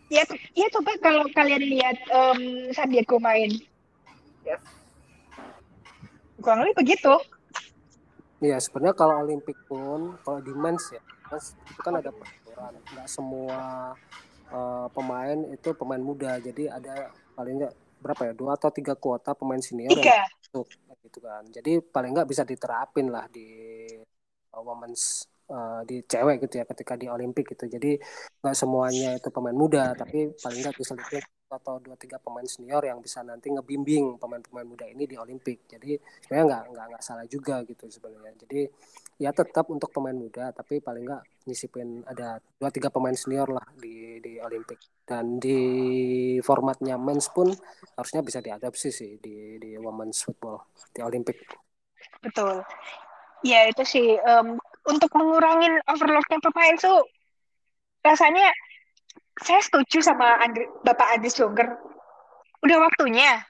[0.07, 0.23] Ya,
[0.55, 3.51] ya coba kalau kalian lihat em, San Diego main,
[4.47, 4.63] yes.
[6.39, 7.15] kurang lebih begitu.
[8.39, 11.03] Iya sebenarnya kalau Olimpik pun kalau di mens ya
[11.33, 13.59] mens itu kan ada peraturan nggak semua
[14.53, 19.33] eh, pemain itu pemain muda jadi ada paling nggak berapa ya dua atau tiga kuota
[19.33, 20.23] pemain senior yang Tiga.
[20.29, 20.69] masuk
[21.07, 23.49] gitu kan jadi paling nggak bisa diterapin lah di
[24.53, 27.67] uh, women's uh, di cewek gitu ya ketika di Olimpik gitu.
[27.67, 27.99] Jadi
[28.43, 32.83] nggak semuanya itu pemain muda tapi paling nggak bisa lihat atau dua tiga pemain senior
[32.83, 35.71] yang bisa nanti ngebimbing pemain-pemain muda ini di Olimpik.
[35.71, 35.95] Jadi
[36.27, 38.35] sebenarnya nggak nggak nggak salah juga gitu sebenarnya.
[38.43, 38.61] Jadi
[39.17, 43.67] ya tetap untuk pemain muda tapi paling nggak nyisipin ada dua tiga pemain senior lah
[43.79, 45.07] di di Olimpik.
[45.07, 45.61] Dan di
[46.43, 47.47] formatnya mens pun
[47.95, 51.47] harusnya bisa diadaptasi sih di di women's football di Olimpik.
[52.19, 52.67] Betul.
[53.47, 54.59] Ya itu sih em,
[54.91, 57.01] untuk mengurangin overloadnya pemain tuh
[58.07, 58.49] rasanya
[59.43, 61.69] saya setuju sama Andri, Bapak Andris Jonger.
[62.65, 63.45] Udah waktunya.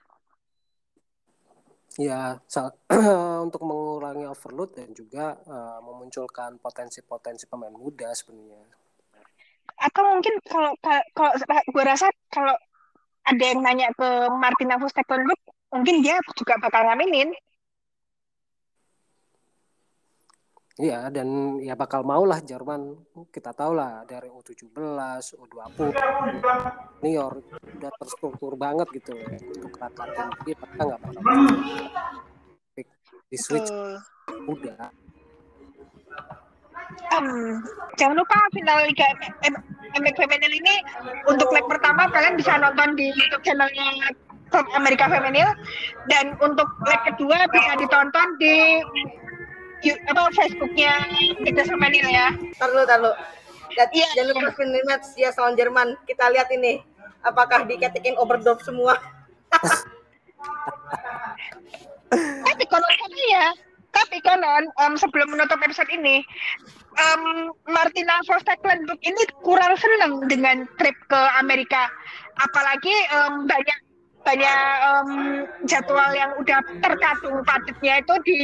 [1.97, 2.37] ya
[3.47, 8.69] untuk mengurangi overload dan juga eh, memunculkan potensi-potensi pemain muda sebenarnya
[9.81, 11.33] Atau mungkin kalau ka- kalau
[11.73, 12.57] gue rasa kalau
[13.27, 14.09] ada yang nanya ke
[14.39, 15.41] Martina Vustekonbuk,
[15.75, 17.35] mungkin dia juga bakal ngaminin.
[20.77, 22.93] Iya dan ya bakal mau lah Jerman.
[23.33, 24.77] Kita tahu lah dari U17,
[25.41, 25.89] U20,
[27.01, 27.33] senior
[27.81, 29.17] udah terstruktur banget gitu.
[29.17, 31.23] Ya untuk rangka tinggi mereka nggak bakal
[33.33, 33.73] di switch.
[34.45, 34.91] Muda.
[37.15, 37.27] Em,
[37.97, 39.07] jangan lupa final Liga
[39.97, 40.77] MX Femenil ini.
[41.25, 44.13] Untuk leg pertama kalian bisa nonton di YouTube channelnya
[44.77, 45.49] Amerika Femenil.
[46.11, 48.83] Dan untuk leg kedua bisa ditonton di
[49.85, 50.93] apa Facebooknya
[51.45, 52.33] kita sama Nil ya.
[52.57, 52.85] Tar dulu.
[52.87, 53.03] Dan,
[53.93, 54.81] Iya, jangan lupa iya.
[54.89, 55.89] Match ya lawan Jerman.
[56.09, 56.81] Kita lihat ini.
[57.27, 58.97] Apakah diketikin overdose semua?
[62.47, 63.45] Tapi konon katanya,
[63.91, 66.23] tapi konon em, sebelum menutup episode ini,
[66.97, 71.91] em, Martina Verstappen ini kurang senang dengan trip ke Amerika.
[72.39, 73.79] Apalagi em, banyak
[74.23, 75.09] banyak em,
[75.67, 78.41] jadwal yang udah terkadung padatnya itu di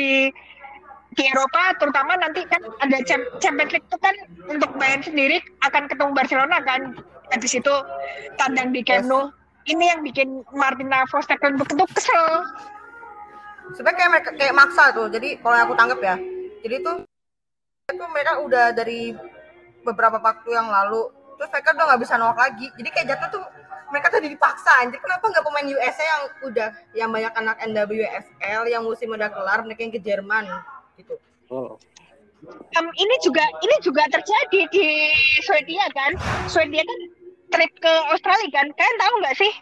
[1.12, 4.14] di Eropa terutama nanti kan ada Cham- Champions League itu kan
[4.48, 6.96] untuk Bayern sendiri akan ketemu Barcelona kan
[7.32, 7.74] habis itu
[8.40, 9.28] tandang di Camp Nou
[9.68, 12.26] ini yang bikin Martina Verstappen itu kesel
[13.72, 15.08] Sebenarnya kayak mereka kayak maksa tuh.
[15.08, 16.16] Jadi kalau aku tanggap ya.
[16.60, 16.96] Jadi tuh
[17.88, 19.16] itu mereka udah dari
[19.82, 21.08] beberapa waktu yang lalu
[21.40, 22.66] terus mereka udah nggak bisa nolak lagi.
[22.76, 23.44] Jadi kayak jatuh tuh
[23.92, 28.82] mereka tadi dipaksa anjir kenapa nggak pemain USA yang udah yang banyak anak NWSL yang
[28.88, 30.48] musim udah kelar mereka yang ke Jerman
[30.98, 31.14] gitu.
[31.48, 31.76] Oh.
[32.74, 34.86] Em, ini juga ini juga terjadi di
[35.46, 36.10] Swedia kan
[36.50, 37.00] Swedia kan
[37.54, 39.52] trip ke Australia kan kalian tahu nggak sih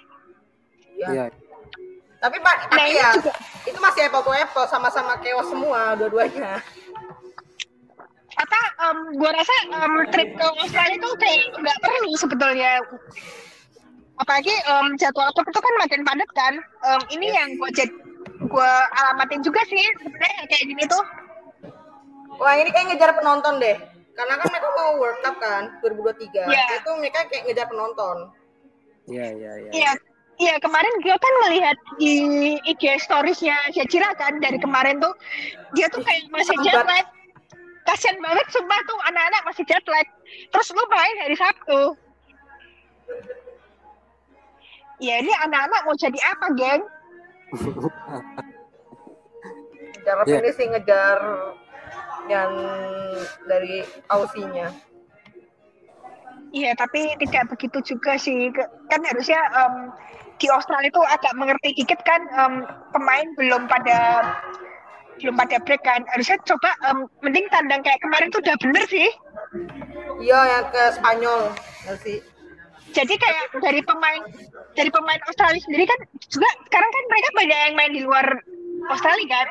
[1.01, 1.09] Ya.
[1.09, 1.27] Iya.
[2.21, 3.33] Tapi Pak, nah tapi ya juga
[3.65, 6.61] itu masih apple to apple sama-sama chaos semua dua-duanya.
[8.37, 12.73] apa em, gua rasa em, trip ke Australia itu kayak nggak perlu sebetulnya
[14.21, 16.55] apalagi em, jadwal trip itu kan makin padat kan
[16.85, 17.89] Em, ini yang gua jad,
[18.49, 18.69] gua
[19.01, 21.05] alamatin juga sih sebenarnya kayak gini tuh
[22.41, 23.77] Wah ini kayak ngejar penonton deh.
[24.17, 26.49] Karena kan mereka mau World Cup kan 2023.
[26.49, 26.65] Iya.
[26.81, 28.17] Itu mereka kayak ngejar penonton.
[29.09, 29.71] Iya, iya, iya.
[29.71, 29.93] Iya,
[30.41, 32.13] iya kemarin gue kan melihat di
[32.65, 35.13] IG storiesnya Syajira kan dari kemarin tuh
[35.77, 37.07] dia tuh kayak masih jet lag.
[37.85, 40.09] Kasian banget sumpah tuh anak-anak masih jet lag.
[40.49, 41.81] Terus lu main hari Sabtu.
[45.01, 46.83] Ya ini anak-anak mau jadi apa, geng?
[50.01, 50.39] Ngejar Iya.
[50.41, 51.19] ini sih ngejar
[52.31, 52.53] yang
[53.51, 54.71] dari Aussinya.
[56.51, 58.51] Iya, tapi tidak begitu juga sih.
[58.91, 59.75] Kan harusnya em,
[60.39, 62.55] di Australia itu agak mengerti dikit kan em,
[62.95, 63.99] pemain belum pada
[65.19, 66.03] belum pada break kan.
[66.15, 69.11] Harusnya coba em, mending tandang kayak kemarin tuh udah bener sih.
[70.23, 71.41] Iya yang ke Spanyol
[72.03, 72.19] sih.
[72.91, 74.19] jadi kayak dari pemain
[74.75, 78.27] dari pemain Australia sendiri kan juga sekarang kan mereka banyak yang main di luar
[78.91, 79.47] Australia kan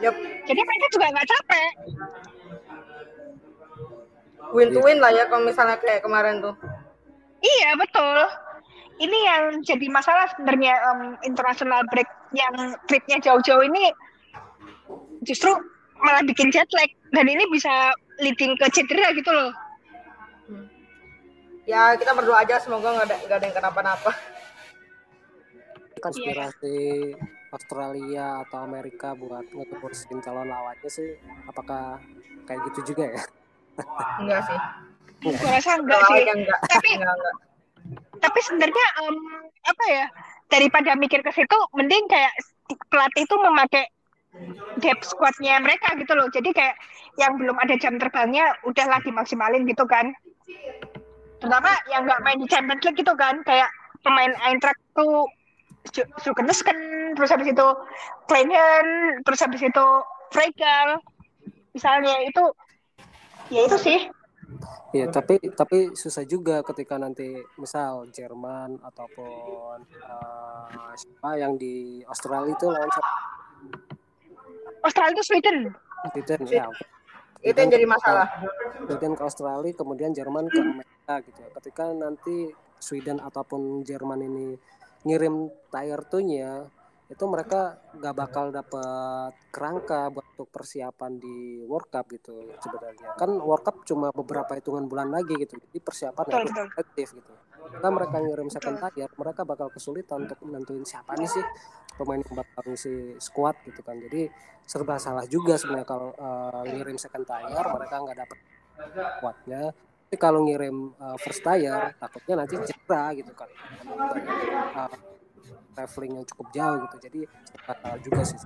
[0.00, 0.16] Yup.
[0.48, 1.70] jadi mereka juga nggak capek
[4.52, 6.52] Win to win lah ya kalau misalnya kayak kemarin tuh.
[7.40, 8.18] iya betul
[9.00, 13.88] ini yang jadi masalah sebenarnya em, international break yang tripnya jauh-jauh ini
[15.24, 15.48] justru
[16.02, 19.52] malah bikin jet lag dan ini bisa leading ke cedera gitu loh
[21.62, 24.10] Ya kita berdoa aja semoga nggak ada nggak ada yang kenapa-napa.
[26.02, 27.14] konspirasi
[27.52, 32.00] Australia atau Amerika buat ngekursin calon lawannya sih apakah
[32.48, 33.22] kayak gitu juga ya?
[34.18, 34.58] Enggak sih.
[35.22, 36.60] gue rasa enggak sih enggak.
[36.66, 37.36] Tapi- enggak, enggak.
[38.18, 39.16] tapi sebenarnya em,
[39.68, 40.06] apa ya
[40.48, 42.32] daripada mikir ke situ mending kayak
[42.88, 43.84] pelatih itu memakai
[44.80, 46.76] depth squadnya mereka gitu loh jadi kayak
[47.20, 50.14] yang belum ada jam terbangnya udah lagi maksimalin gitu kan
[51.42, 53.68] terutama yang nggak main di Champions League gitu kan kayak
[54.06, 55.26] pemain Eintracht tuh
[56.22, 56.78] Sukenesken
[57.18, 57.66] terus habis itu
[58.30, 58.86] Kleinen
[59.26, 59.86] terus habis itu
[60.30, 61.02] Fregal
[61.74, 62.44] misalnya itu
[63.50, 64.00] ya itu sih
[64.92, 72.52] Iya, tapi tapi susah juga ketika nanti misal Jerman ataupun eh, siapa yang di Australia
[72.52, 73.12] itu lawan siapa?
[74.84, 75.56] Australia itu Sweden
[76.12, 76.66] Sweden ya.
[77.40, 78.28] Itu yang jadi masalah.
[78.86, 81.38] Sweden ke Australia, kemudian Jerman ke Amerika gitu.
[81.40, 81.48] ya.
[81.56, 84.60] Ketika nanti Sweden ataupun Jerman ini
[85.02, 86.66] ngirim tier 2-nya,
[87.12, 93.20] itu mereka nggak bakal dapat kerangka buat untuk persiapan di World Cup gitu sebenarnya.
[93.20, 95.60] Kan World Cup cuma beberapa hitungan bulan lagi gitu.
[95.60, 96.66] Jadi persiapan Betul, betul.
[96.72, 97.32] efektif gitu.
[97.62, 101.44] Kalau mereka ngirim second tier, mereka bakal kesulitan untuk menentuin siapa nih sih
[102.00, 104.00] pemain yang bakal ngisi squad gitu kan.
[104.00, 104.32] Jadi
[104.64, 108.38] serba salah juga sebenarnya kalau eh, ngirim second tier mereka nggak dapat
[109.20, 109.62] kuatnya
[110.12, 113.48] tapi kalau ngirim uh, first tier takutnya nanti cedera gitu kan.
[114.76, 114.92] Uh,
[115.72, 116.96] traveling yang cukup jauh gitu.
[117.08, 118.36] Jadi serba salah juga sih.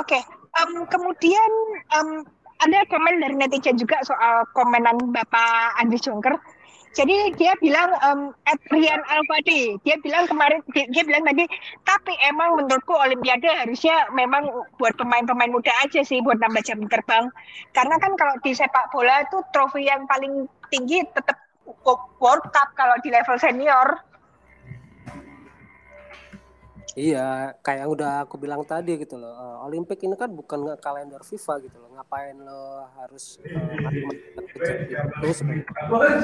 [0.00, 1.50] Oke, em, kemudian
[1.92, 2.24] em,
[2.64, 6.40] ada komen dari netizen juga soal komenan Bapak Andi Jongker.
[6.92, 11.48] Jadi dia bilang em, at Rian Alfadi, dia bilang kemarin dia, dia bilang tadi,
[11.88, 14.44] tapi emang menurutku Olimpiade harusnya memang
[14.76, 17.32] buat pemain-pemain muda aja sih buat nambah jam terbang.
[17.72, 21.40] Karena kan kalau di sepak bola itu trofi yang paling tinggi tetap
[22.20, 24.11] World Cup kalau di level senior.
[26.92, 29.32] Iya, kayak yang udah aku bilang tadi gitu loh.
[29.32, 31.88] Uh, Olimpik ini kan bukan kalender FIFA gitu loh.
[31.96, 33.40] Ngapain lo harus
[35.22, 36.20] itu sebenarnya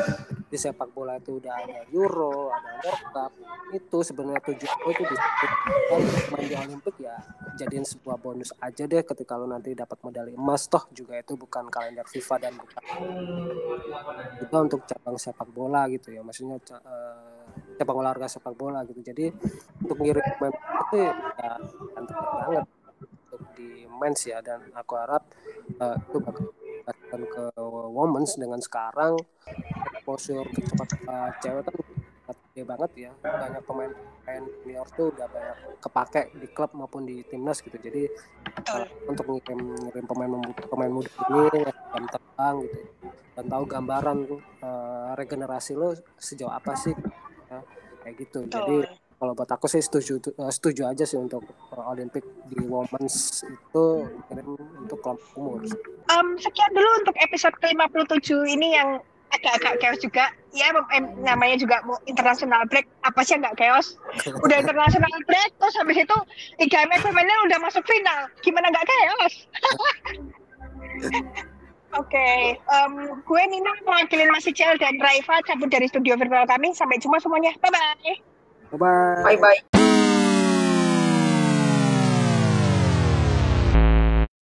[0.49, 3.33] di sepak bola itu udah ada Euro, ada World Cup.
[3.73, 5.17] Itu sebenarnya tujuan itu di
[6.37, 7.17] main di Olimpik ya
[7.59, 11.67] jadiin sebuah bonus aja deh ketika lo nanti dapat medali emas toh juga itu bukan
[11.73, 12.83] kalender FIFA dan bukan
[14.39, 16.21] juga untuk cabang sepak bola gitu ya.
[16.21, 17.17] Maksudnya uh,
[17.79, 19.01] cabang olahraga sepak bola gitu.
[19.01, 19.31] Jadi
[19.81, 21.13] untuk ngirim pemain itu ya
[21.95, 22.67] antar banget.
[23.31, 25.23] Untuk di mens ya dan aku harap
[25.79, 27.45] uh, itu bakal ke
[27.95, 29.15] women's dengan sekarang.
[30.03, 31.77] Postur kecepatan cewek kan
[32.29, 33.11] gede banget ya.
[33.23, 37.79] Banyak pemain pemain junior tuh udah banyak kepake di klub maupun di timnas gitu.
[37.79, 38.11] Jadi
[38.75, 40.31] uh, untuk ngirim ngirim pemain
[40.67, 42.79] pemain muda ini jam terbang gitu.
[43.39, 44.19] Dan tahu gambaran
[44.67, 46.91] uh, regenerasi lo sejauh apa sih
[47.49, 47.59] ya,
[48.05, 48.77] kayak gitu jadi
[49.19, 51.43] kalau buat aku sih setuju uh, setuju aja sih untuk
[51.75, 54.07] uh, Olimpik di Women's itu
[54.79, 55.59] untuk kelompok umur.
[56.15, 59.03] Um, sekian dulu untuk episode ke-57 ini yang
[59.35, 60.31] agak-agak chaos juga.
[60.55, 60.71] Ya,
[61.19, 62.87] namanya juga mau international break.
[63.03, 63.99] Apa sih nggak chaos?
[64.47, 66.19] Udah international break, terus habis itu
[66.63, 67.03] Liga MX
[67.51, 68.31] udah masuk final.
[68.41, 69.35] Gimana nggak chaos?
[71.97, 72.61] Oke, okay.
[72.69, 76.77] um, gue Nina mewakili Mas Icel dan Raifa cabut dari studio virtual kami.
[76.77, 77.57] Sampai jumpa semuanya.
[77.65, 78.13] Bye-bye.
[78.77, 79.25] Bye-bye.
[79.25, 79.78] Bye-bye.